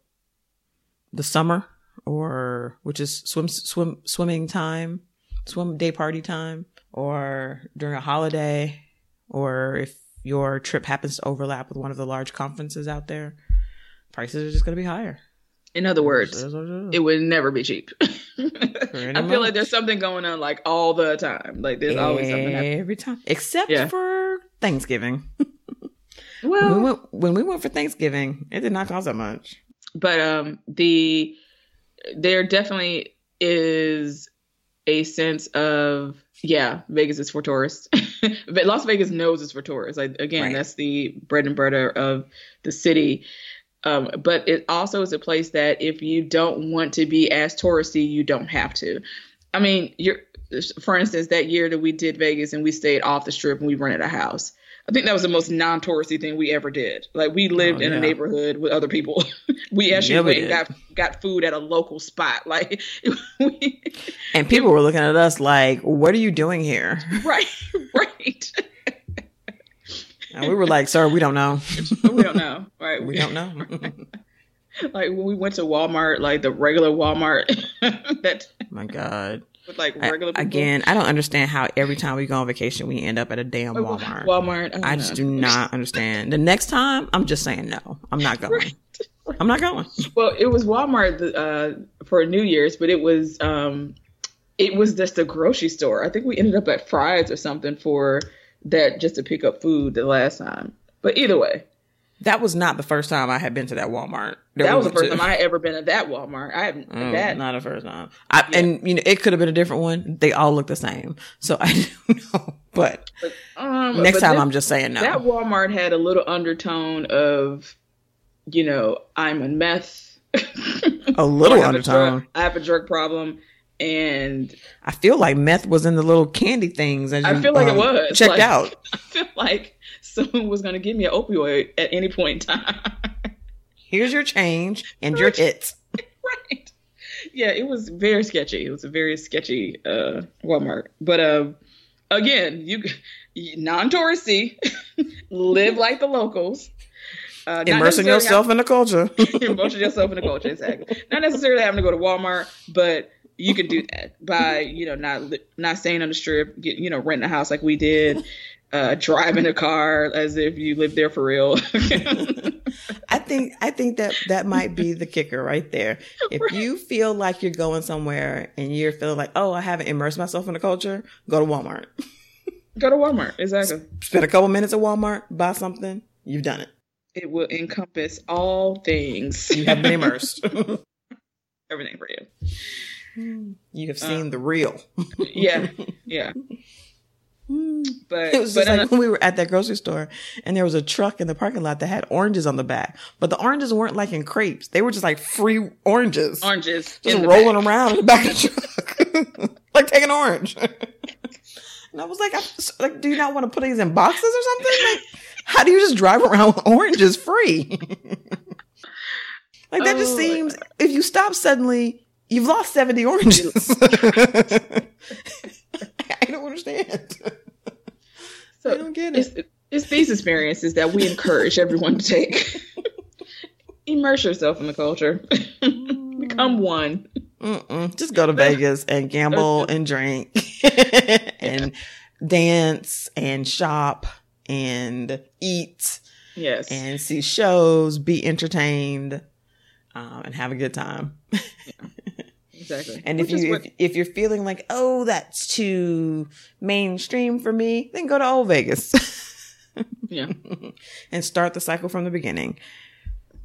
[1.13, 1.65] the summer
[2.05, 5.01] or which is swim swim swimming time
[5.47, 8.81] swim day party time or during a holiday
[9.29, 13.37] or if your trip happens to overlap with one of the large conferences out there
[14.13, 15.19] prices are just going to be higher
[15.75, 17.91] In other words, it would never be cheap.
[18.01, 18.07] I
[18.39, 19.39] feel much.
[19.39, 21.61] like there's something going on like all the time.
[21.61, 22.81] Like there's always something happening.
[22.81, 23.87] every time except Yeah.
[23.89, 25.29] for thanksgiving
[26.43, 29.57] when, Well, we went, when we went for thanksgiving it did not cost that much.
[29.95, 31.35] but um the
[32.17, 34.29] there definitely is
[34.87, 37.89] a sense of yeah vegas is for tourists.
[38.49, 39.97] But las vegas knows it's for tourists.
[39.99, 40.53] Like again Right.
[40.55, 42.25] that's the bread and butter of
[42.63, 43.25] the city.
[43.85, 47.55] Um, but it also is a place that if you don't want to be as
[47.55, 49.01] touristy you don't have to.
[49.55, 50.21] I mean you're
[50.81, 53.67] for instance that year that we did vegas and we stayed off the strip and
[53.67, 54.53] we rented a house
[54.89, 57.09] I think that was the most non-touristy thing we ever did.
[57.13, 59.25] Like we lived Oh, in a neighborhood with other people.
[59.73, 62.43] we actually went and got got food at a local spot.
[62.47, 62.81] Like
[63.41, 63.83] we,
[64.35, 67.47] and people were looking at us like what are you doing here right,
[67.95, 68.53] right.
[70.35, 71.61] and we were like sir we don't know
[72.11, 72.67] we don't know.
[72.81, 73.05] Right.
[73.05, 73.53] we don't know
[74.93, 77.47] like when we went to Walmart, like the regular Walmart
[78.23, 82.37] that my god with like regular again i don't understand how every time we go
[82.41, 84.73] on vacation we end up at a damn walmart Walmart.
[84.73, 86.33] don't I just do not understand.
[86.33, 87.99] The next time, I'm just saying no.
[88.13, 88.53] I'm not going.
[88.53, 88.75] Right.
[89.41, 89.87] I'm not going.
[90.15, 93.95] Well, it was Walmart uh, for New Year's, but it was um,
[94.59, 96.05] it was just a grocery store.
[96.05, 98.21] I think we ended up at Fry's or something for
[98.65, 100.73] that just to pick up food the last time.
[101.03, 101.65] But either way,
[102.23, 104.37] That was not the first time I had been to that Walmart.
[104.57, 105.11] that was the first to.
[105.11, 106.55] time I had ever been at that Walmart.
[106.55, 107.37] I haven't Mm, that.
[107.37, 108.09] not the first time.
[108.31, 108.59] I, Yeah.
[108.59, 110.17] And you know, it could have been a different one.
[110.19, 112.55] They all look the same, so I don't know.
[112.73, 113.11] But
[113.57, 115.01] um, next but time, this- I'm just saying no.
[115.03, 117.75] That Walmart had a little undertone of,
[118.51, 120.19] you know, I'm a meth.
[121.17, 122.11] a little I undertone.
[122.21, 123.41] drug- I have a drug problem,
[123.79, 124.55] and
[124.85, 127.13] I feel like meth was in the little candy things.
[127.13, 128.75] As I you, feel like it um, was, checked like- out.
[128.93, 129.76] I feel like
[130.15, 132.81] someone was going to give me an opioid at any point in time.
[133.75, 135.75] Here's your change and your hits.
[136.51, 136.73] Right.
[137.33, 138.67] Yeah, it was very sketchy.
[138.67, 140.87] It was a very sketchy uh, Walmart.
[141.01, 141.53] But uh,
[142.11, 142.83] again, you
[143.57, 144.59] non-touristy,
[145.31, 146.69] live like the locals.
[147.47, 149.09] Uh, Immersing yourself in the culture.
[149.41, 150.97] immersing yourself in the culture, exactly.
[151.13, 154.95] Not necessarily having to go to Walmart, but you can do that by you know
[154.95, 155.23] not
[155.57, 158.25] not staying on the strip, get you know renting a house like we did,
[158.73, 161.57] uh, driving a car as if you lived there for real.
[163.09, 165.99] I think I think that that might be the kicker right there.
[166.31, 166.53] If right.
[166.53, 170.49] you feel like you're going somewhere and you're feeling like, oh, I haven't immersed myself
[170.49, 171.87] in the culture, go to Walmart.
[172.79, 173.33] Go to Walmart.
[173.39, 173.81] Exactly.
[174.03, 176.03] Spend a couple minutes at Walmart, buy something.
[176.25, 176.69] You've done it.
[177.15, 179.49] It will encompass all things.
[179.49, 180.45] You have been immersed.
[181.71, 183.55] Everything for you.
[183.73, 184.79] You have seen um, the real.
[185.19, 185.69] yeah.
[186.05, 186.35] Yeah.
[187.51, 187.87] Mm.
[188.09, 190.09] But it was just like uh, when we were at that grocery store
[190.45, 192.99] and there was a truck in the parking lot that had oranges on the back,
[193.21, 196.43] but the oranges weren't like in crepes; they were just like free oranges.
[196.43, 197.67] Oranges just rolling back.
[197.67, 200.57] around in the back of the truck, like take an orange.
[201.93, 202.43] and I was like, I,
[202.81, 204.79] "Like, do you not want to put these in boxes or something?
[204.91, 205.01] Like,
[205.45, 207.69] how do you just drive around with oranges free?
[209.71, 210.57] like that oh, just seems.
[210.81, 213.73] If you stop suddenly, you've lost seventy oranges."
[216.23, 217.19] I don't understand.
[218.61, 219.19] So I don't get it.
[219.37, 222.63] It's, it's these experiences that we encourage everyone to take.
[223.87, 225.25] Immerse yourself in the culture.
[225.61, 227.09] Become one.
[227.41, 227.95] Mm-mm.
[227.97, 230.37] Just go to Vegas and gamble and drink
[231.41, 231.73] and
[232.27, 234.07] dance and shop
[234.49, 236.01] and eat.
[236.35, 236.71] Yes.
[236.71, 239.23] And see shows, be entertained,
[239.95, 241.17] um, and have a good time.
[241.33, 242.27] Yeah.
[242.59, 243.03] Exactly.
[243.05, 243.67] And Which if you what...
[243.67, 246.29] if, if you're feeling like, oh, that's too
[246.61, 248.93] mainstream for me, then go to old Vegas.
[250.09, 250.33] yeah.
[251.13, 252.59] and start the cycle from the beginning.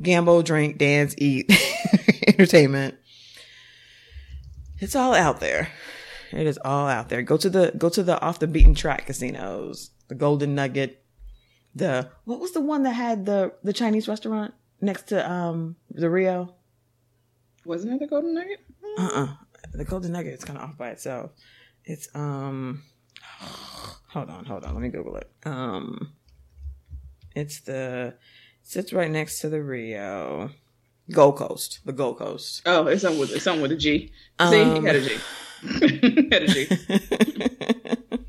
[0.01, 1.51] Gamble, drink, dance, eat,
[2.27, 2.95] entertainment.
[4.79, 5.69] It's all out there.
[6.31, 7.21] It is all out there.
[7.21, 9.91] Go to the go to the off the beaten track casinos.
[10.07, 11.03] The Golden Nugget.
[11.75, 16.09] The what was the one that had the the Chinese restaurant next to um the
[16.09, 16.55] Rio?
[17.65, 18.59] Wasn't it the Golden Nugget?
[18.97, 19.23] Uh uh-uh.
[19.23, 19.35] uh
[19.73, 21.31] The golden nugget is kind of off by itself.
[21.85, 22.83] It's um.
[24.09, 24.73] Hold on, hold on.
[24.73, 25.29] Let me Google it.
[25.45, 26.13] Um.
[27.35, 28.15] It's the
[28.61, 30.51] it sits right next to the Rio.
[31.11, 32.61] Gold Coast, the Gold Coast.
[32.65, 34.11] Oh, it's something with it's something with a G.
[34.39, 35.17] See, um, had a G.
[36.31, 36.67] had a G.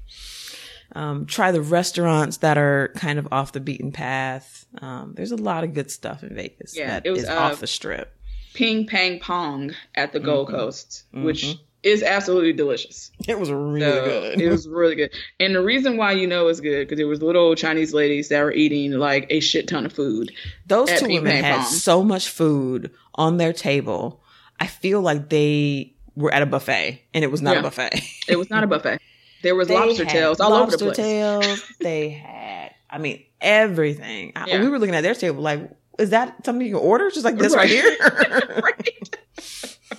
[0.94, 4.66] um, try the restaurants that are kind of off the beaten path.
[4.80, 7.36] Um, there's a lot of good stuff in Vegas yeah, that it was, is uh,
[7.36, 8.16] off the strip.
[8.54, 10.26] Ping Pang Pong at the mm-hmm.
[10.26, 11.24] Gold Coast, mm-hmm.
[11.24, 13.10] which is absolutely delicious.
[13.26, 14.40] It was really so good.
[14.40, 15.10] it was really good.
[15.40, 18.42] And the reason why you know it's good because it was little Chinese ladies that
[18.42, 20.32] were eating like a shit ton of food.
[20.66, 21.66] Those two Ping women had Pong.
[21.66, 24.22] so much food on their table.
[24.60, 27.60] I feel like they were at a buffet, and it was not yeah.
[27.60, 28.00] a buffet.
[28.28, 29.00] it was not a buffet.
[29.42, 30.98] There was they lobster tails all over the place.
[30.98, 31.72] Lobster tails.
[31.80, 34.32] they had, I mean, everything.
[34.46, 34.60] Yeah.
[34.60, 35.68] we were looking at their table like,
[35.98, 37.10] is that something you can order?
[37.10, 38.62] Just like this right, right here?
[38.62, 39.16] right.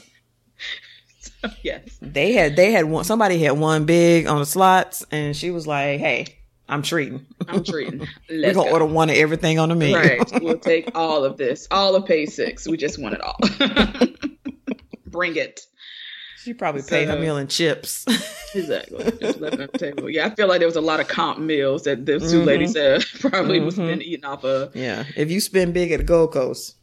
[1.20, 1.98] so, yes.
[2.02, 5.68] They had they had one somebody had one big on the slots and she was
[5.68, 7.26] like, Hey, I'm treating.
[7.48, 8.08] I'm treating.
[8.30, 8.72] We're gonna go.
[8.72, 9.96] order one of everything on the menu.
[9.96, 10.42] Right.
[10.42, 11.68] We'll take all of this.
[11.70, 12.68] All of pay six.
[12.68, 13.38] We just want it all.
[15.06, 15.62] Bring it.
[16.44, 18.06] She probably so, paid her meal in chips.
[18.54, 19.12] exactly.
[19.22, 20.10] Just left on the table.
[20.10, 22.46] Yeah, I feel like there was a lot of comp meals that the 2 mm-hmm.
[22.46, 23.66] ladies had probably mm-hmm.
[23.66, 24.76] was been eating off of.
[24.76, 25.06] Yeah.
[25.16, 26.76] If you spend big at the Gold Coast,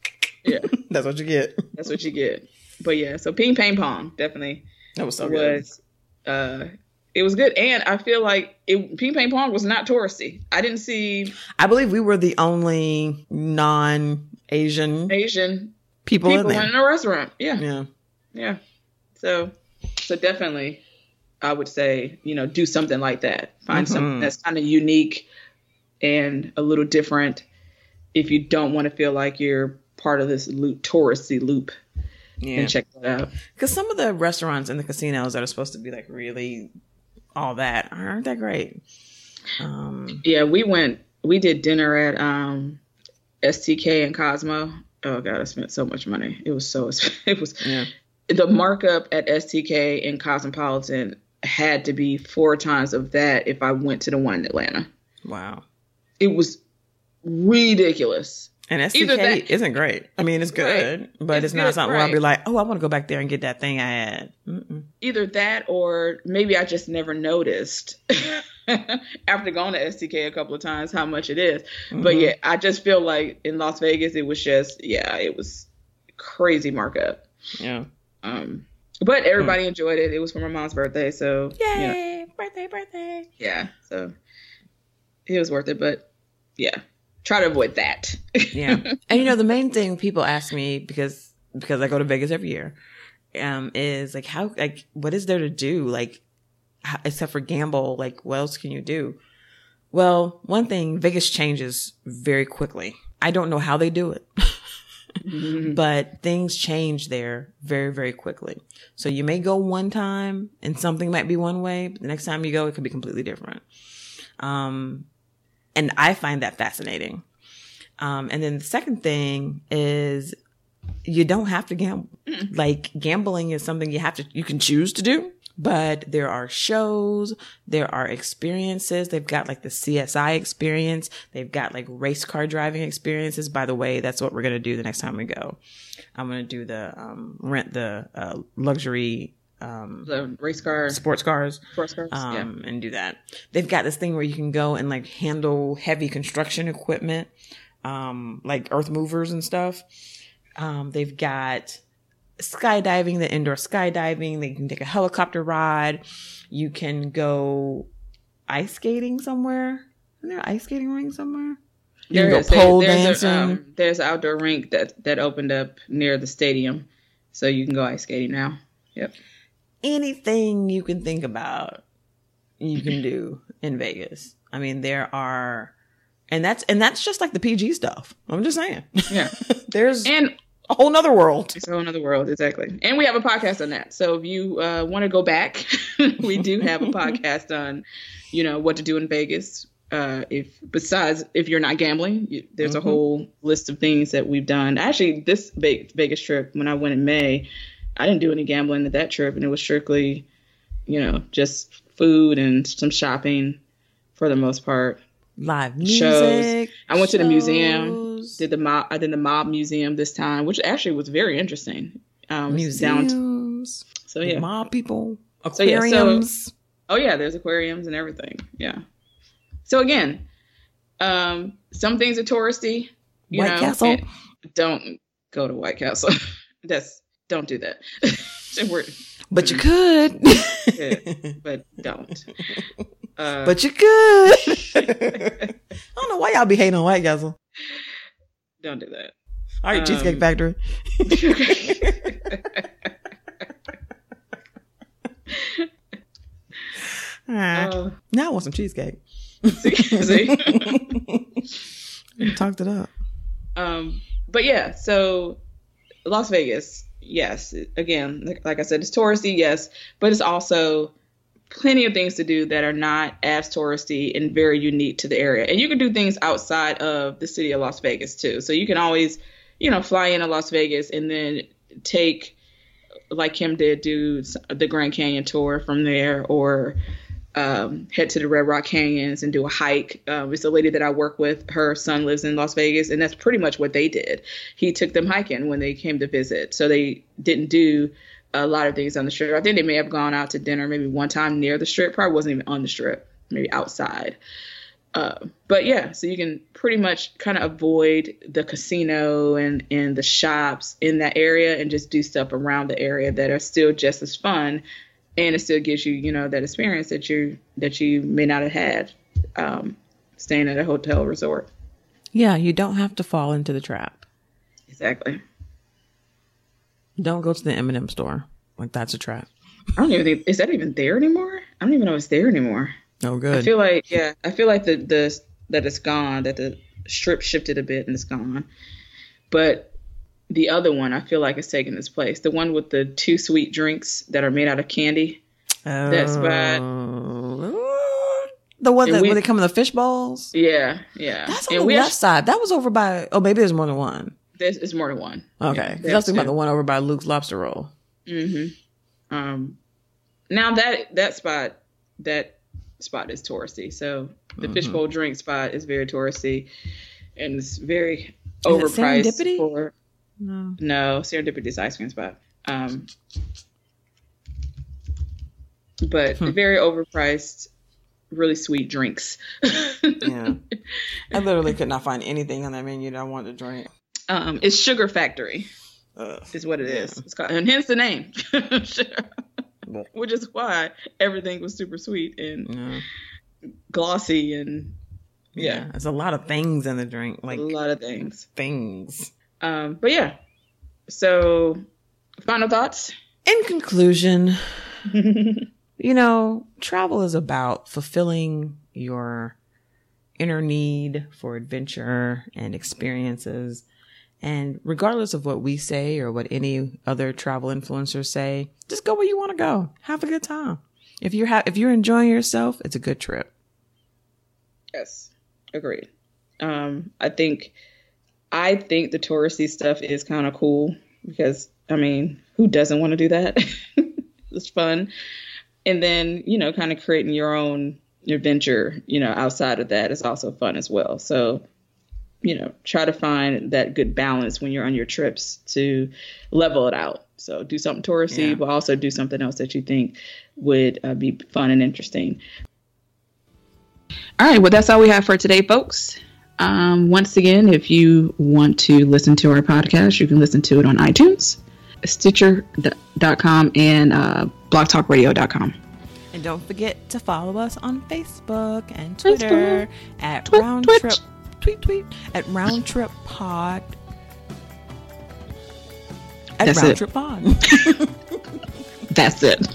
[0.45, 1.59] yeah, that's what you get.
[1.75, 2.49] That's what you get.
[2.83, 4.65] But yeah, so Ping Pang Pong definitely
[4.97, 5.83] that was so was,
[6.25, 6.31] good.
[6.31, 6.65] Uh,
[7.15, 10.41] it was good, and I feel like it, Ping Pang Pong was not touristy.
[10.53, 11.35] I didn't see.
[11.59, 15.75] I believe we were the only non-Asian Asian
[16.07, 17.33] people, people in, in a restaurant.
[17.39, 17.85] Yeah, yeah,
[18.33, 18.57] yeah.
[19.21, 19.51] So,
[20.01, 20.81] so definitely,
[21.43, 23.53] I would say, you know, do something like that.
[23.67, 23.95] Find mm-hmm.
[23.95, 25.29] something that's kind of unique
[26.01, 27.45] and a little different.
[28.15, 31.71] If you don't want to feel like you're part of this loop, touristy loop,
[32.39, 32.61] yeah.
[32.61, 33.29] and check that out.
[33.55, 36.71] Because some of the restaurants and the casinos that are supposed to be like really
[37.37, 38.83] all that aren't that great.
[39.61, 41.01] Um, yeah, we went.
[41.23, 42.81] We did dinner at um,
[43.43, 44.73] STK and Cosmo.
[45.05, 46.41] Oh god, I spent so much money.
[46.47, 46.91] It was so.
[47.27, 47.55] It was.
[47.67, 47.85] Yeah
[48.31, 53.73] the markup at STK and Cosmopolitan had to be four times of that if I
[53.73, 54.87] went to the one in Atlanta.
[55.25, 55.65] Wow.
[56.19, 56.59] It was
[57.25, 58.51] ridiculous.
[58.69, 60.07] And STK that, isn't great.
[60.17, 61.11] I mean, it's good, right.
[61.19, 61.97] but it's, it's not something right.
[61.97, 63.81] where I'll be like, oh, I want to go back there and get that thing
[63.81, 64.33] I had.
[64.47, 64.85] Mm-mm.
[65.01, 67.97] Either that or maybe I just never noticed
[69.27, 71.63] after going to STK a couple of times how much it is.
[71.63, 72.03] Mm-hmm.
[72.03, 75.67] But yeah, I just feel like in Las Vegas, it was just, yeah, it was
[76.17, 77.27] crazy markup.
[77.59, 77.87] Yeah.
[78.23, 78.67] Um,
[79.01, 80.13] But everybody enjoyed it.
[80.13, 82.27] It was for my mom's birthday, so you know, Yay!
[82.37, 83.29] Birthday, birthday.
[83.39, 84.13] yeah, so
[85.27, 85.79] it was worth it.
[85.81, 86.13] But
[86.57, 86.77] yeah,
[87.25, 88.15] try to avoid that.
[88.53, 88.77] Yeah.
[89.09, 92.31] and you know, the main thing people ask me because because I go to Vegas
[92.31, 92.75] every year,
[93.41, 96.21] um, is like how like what is there to do like
[96.85, 97.97] how, except for gamble?
[97.97, 99.19] Like what else can you do?
[99.93, 102.95] Well, one thing Vegas changes very quickly.
[103.23, 104.27] I don't know how they do it.
[105.75, 108.57] but things change there very very quickly.
[108.97, 112.25] So you may go one time and something might be one way but the next
[112.25, 113.63] time you go it could be completely different.
[114.39, 115.05] Um
[115.77, 117.23] and i find that fascinating.
[117.99, 120.35] Um and then the second thing is
[121.05, 122.09] you don't have to gamble
[122.53, 126.49] like gambling is something you have to you can choose to do but there are
[126.49, 127.35] shows,
[127.67, 129.09] there are experiences.
[129.09, 131.11] They've got like the CSI experience.
[131.33, 133.49] They've got like race car driving experiences.
[133.49, 135.57] By the way, that's what we're going to do the next time we go.
[136.17, 141.23] I'm going to do the, um, rent the, uh, luxury, um, the race car, sports
[141.23, 142.41] cars, sports cars, yeah.
[142.41, 143.19] um, and do that.
[143.53, 147.29] They've got this thing where you can go and like handle heavy construction equipment,
[147.85, 149.83] um, like earth movers and stuff.
[150.57, 151.79] Um, they've got
[152.41, 154.41] skydiving, the indoor skydiving.
[154.41, 156.05] They can take a helicopter ride.
[156.49, 157.87] You can go
[158.49, 159.81] ice skating somewhere.
[160.19, 161.57] Isn't there an ice skating ring somewhere?
[162.09, 162.49] You There can is.
[162.51, 163.29] go There- pole there's dancing.
[163.31, 166.89] A, um, there's an outdoor rink that that opened up near the stadium,
[167.33, 168.59] so you can go ice skating now.
[168.95, 169.15] Yep.
[169.83, 171.85] anything you can think about
[172.59, 174.35] you can do in Vegas.
[174.53, 175.73] I mean, there are
[176.29, 178.15] and that's and that's just like the PG stuff.
[178.29, 178.83] I'm just saying.
[179.11, 179.31] Yeah.
[179.69, 180.35] There's And
[180.71, 181.55] a whole nother world.
[181.57, 182.79] it's a whole other world, exactly.
[182.83, 183.93] And we have a podcast on that.
[183.93, 185.67] So if you uh, want to go back,
[186.21, 187.85] we do have a podcast on,
[188.31, 189.67] you know, what to do in Vegas.
[189.93, 192.85] Uh, if besides if you're not gambling, you, there's a Mhm.
[192.85, 194.79] whole list of things that we've done.
[194.79, 197.49] Actually, this Ve- Vegas trip when I went in May,
[197.97, 200.25] I didn't do any gambling at that trip, and it was strictly,
[200.87, 203.59] you know, just food and some shopping
[204.15, 205.01] for the most part.
[205.37, 206.69] Live Shows.
[206.89, 208.87] I went to the museum, shows, Did the mob?
[208.91, 212.01] I did the mob museum this time, which actually was very interesting.
[212.29, 213.85] Um, down- museums.
[214.07, 214.39] so yeah.
[214.39, 215.19] Mob people.
[215.53, 216.53] So, yeah, so- Aquariums.
[216.89, 218.37] Oh yeah, there's aquariums and everything.
[218.59, 218.79] Yeah.
[219.65, 220.29] So again,
[221.01, 222.89] um, some things are touristy.
[223.29, 223.97] You White know, Castle.
[224.55, 225.01] Don't
[225.31, 226.11] go to White Castle.
[226.65, 227.79] That's don't do that.
[228.71, 228.85] We're-
[229.33, 230.21] but you could.
[230.23, 231.41] could.
[231.45, 232.25] but don't.
[233.17, 234.39] Uh, but you could.
[234.75, 235.55] I
[235.95, 237.39] don't know why y'all be hating on White Castle.
[238.63, 239.13] Don't do that.
[239.65, 240.55] All right, Cheesecake Um, Factory.
[247.29, 248.99] Ah, Uh, now I want some cheesecake.
[249.45, 250.37] see, see?
[252.37, 252.91] Talked it up.
[253.57, 255.39] Um, but yeah, so
[256.05, 257.55] Las Vegas, yes.
[257.77, 259.69] Again, like, like I said, it's touristy, yes,
[260.01, 260.93] but it's also
[261.51, 265.19] plenty of things to do that are not as touristy and very unique to the
[265.19, 265.45] area.
[265.45, 268.41] And you can do things outside of the city of Las Vegas too.
[268.41, 269.19] So you can always,
[269.59, 271.43] you know, fly into Las Vegas and then
[271.83, 272.37] take,
[273.11, 276.77] like Kim did, do the Grand Canyon tour from there or
[277.35, 280.03] um, head to the Red Rock Canyons and do a hike.
[280.09, 281.49] Um, it's a lady that I work with.
[281.51, 284.23] Her son lives in Las Vegas, and that's pretty much what they did.
[284.57, 287.91] He took them hiking when they came to visit, so they didn't do
[288.33, 289.35] a lot of things on the strip.
[289.35, 291.95] I think they may have gone out to dinner maybe one time near the strip.
[291.95, 294.17] Probably wasn't even on the strip, maybe outside.
[294.93, 299.95] Uh, but yeah, so you can pretty much kind of avoid the casino and, and
[299.95, 303.73] the shops in that area and just do stuff around the area that are still
[303.73, 304.63] just as fun
[305.17, 308.43] and it still gives you, you know, that experience that you that you may not
[308.43, 308.93] have had
[309.37, 309.77] um,
[310.17, 311.49] staying at a hotel resort.
[312.13, 314.07] Yeah, you don't have to fall into the trap.
[314.69, 315.21] Exactly.
[317.01, 318.25] Don't go to the M&M store.
[318.59, 319.29] Like that's a trap.
[319.71, 321.41] I don't even think is that even there anymore.
[321.61, 322.75] I don't even know it's there anymore.
[323.05, 323.39] Oh, good.
[323.39, 325.19] I feel like yeah, I feel like the the
[325.51, 328.45] that it's gone, that the strip shifted a bit and it's gone.
[329.31, 329.73] But
[330.29, 332.21] the other one, I feel like it's taking its place.
[332.21, 335.23] The one with the two sweet drinks that are made out of candy.
[335.65, 336.61] That's bad.
[336.63, 337.67] Oh.
[338.63, 340.33] The one that we- where they come in the fish balls.
[340.35, 341.27] Yeah, yeah.
[341.27, 342.27] That's on and the left side.
[342.27, 343.09] That was over by.
[343.11, 344.15] Oh, maybe there's more than one.
[344.41, 345.25] There's, it's more than one.
[345.41, 346.27] Okay, Yeah, I was thinking about two.
[346.27, 347.69] the one over by Luke's Lobster Roll.
[348.07, 349.15] Mm-hmm.
[349.15, 349.59] Um,
[350.29, 351.57] now that that spot,
[352.01, 352.39] that
[352.81, 353.73] spot is touristy.
[353.73, 354.55] So the Mhm.
[354.55, 356.49] fishbowl drink spot is very touristy,
[357.17, 359.37] and it's very it overpriced Serendipity?
[359.37, 359.73] for
[360.19, 360.57] No.
[360.59, 362.19] no serendipity is ice cream spot.
[362.47, 362.87] Um,
[365.89, 366.31] but Hmm.
[366.31, 367.49] very overpriced,
[368.11, 369.19] really sweet drinks.
[369.83, 370.35] Yeah.
[371.13, 373.67] I literally could not find anything on that menu that I wanted to drink.
[374.11, 375.47] Um, it's Sugar Factory.
[375.97, 376.21] Ugh.
[376.33, 376.83] Is what it yeah.
[376.83, 376.99] is.
[376.99, 378.13] It's called, and hence the name.
[379.93, 382.83] Which is why everything was super sweet and
[383.43, 383.51] yeah.
[383.71, 384.75] glossy and
[385.35, 385.55] yeah.
[385.55, 385.69] yeah.
[385.71, 387.21] There's a lot of things in the drink.
[387.23, 388.27] Like a lot of things.
[388.35, 389.13] Things.
[389.41, 390.17] Um, but yeah.
[390.89, 391.65] So
[392.23, 392.93] final thoughts?
[393.27, 394.35] In conclusion,
[394.93, 399.37] you know, travel is about fulfilling your
[400.19, 403.63] inner need for adventure and experiences.
[404.23, 408.95] And regardless of what we say or what any other travel influencers say, just go
[408.95, 409.71] where you want to go.
[409.83, 410.59] Have a good time.
[411.01, 413.33] If you're ha- if you're enjoying yourself, it's a good trip.
[414.75, 415.11] Yes,
[415.55, 415.89] agreed.
[416.41, 417.53] Um, I think
[418.31, 422.91] I think the touristy stuff is kind of cool because I mean, who doesn't want
[422.91, 423.39] to do that?
[424.31, 424.93] it's fun.
[425.67, 429.91] And then, you know, kind of creating your own adventure, you know, outside of that
[429.91, 430.99] is also fun as well.
[430.99, 431.47] So,
[432.23, 435.91] you know, try to find that good balance when you're on your trips to
[436.31, 437.07] level it out.
[437.17, 438.35] So do something touristy, yeah.
[438.35, 439.97] but also do something else that you think
[440.37, 442.21] would uh, be fun and interesting.
[444.19, 445.99] All right, well, that's all we have for today, folks.
[446.39, 450.61] Um, once again, if you want to listen to our podcast, you can listen to
[450.61, 451.39] it on iTunes,
[451.85, 455.55] Stitcher.com, and uh, blogtalkradio.com.
[456.13, 460.03] And don't forget to follow us on Facebook and Twitter Facebook.
[460.03, 460.81] at Twit, Round Twitch.
[460.81, 460.99] Trip
[461.41, 461.85] tweet tweet
[462.15, 463.63] at Round Trip Pod.
[466.39, 466.77] At That's Round it.
[466.77, 467.23] Trip Pod.
[468.91, 469.47] That's it.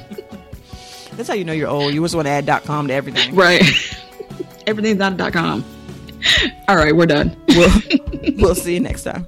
[1.14, 1.94] That's how you know you're old.
[1.94, 3.34] You just want to add .com to everything.
[3.36, 3.64] Right.
[4.68, 5.64] Everything's on .com.
[6.68, 7.36] All right, we're done.
[7.50, 7.72] We'll,
[8.38, 9.28] we'll see you next time.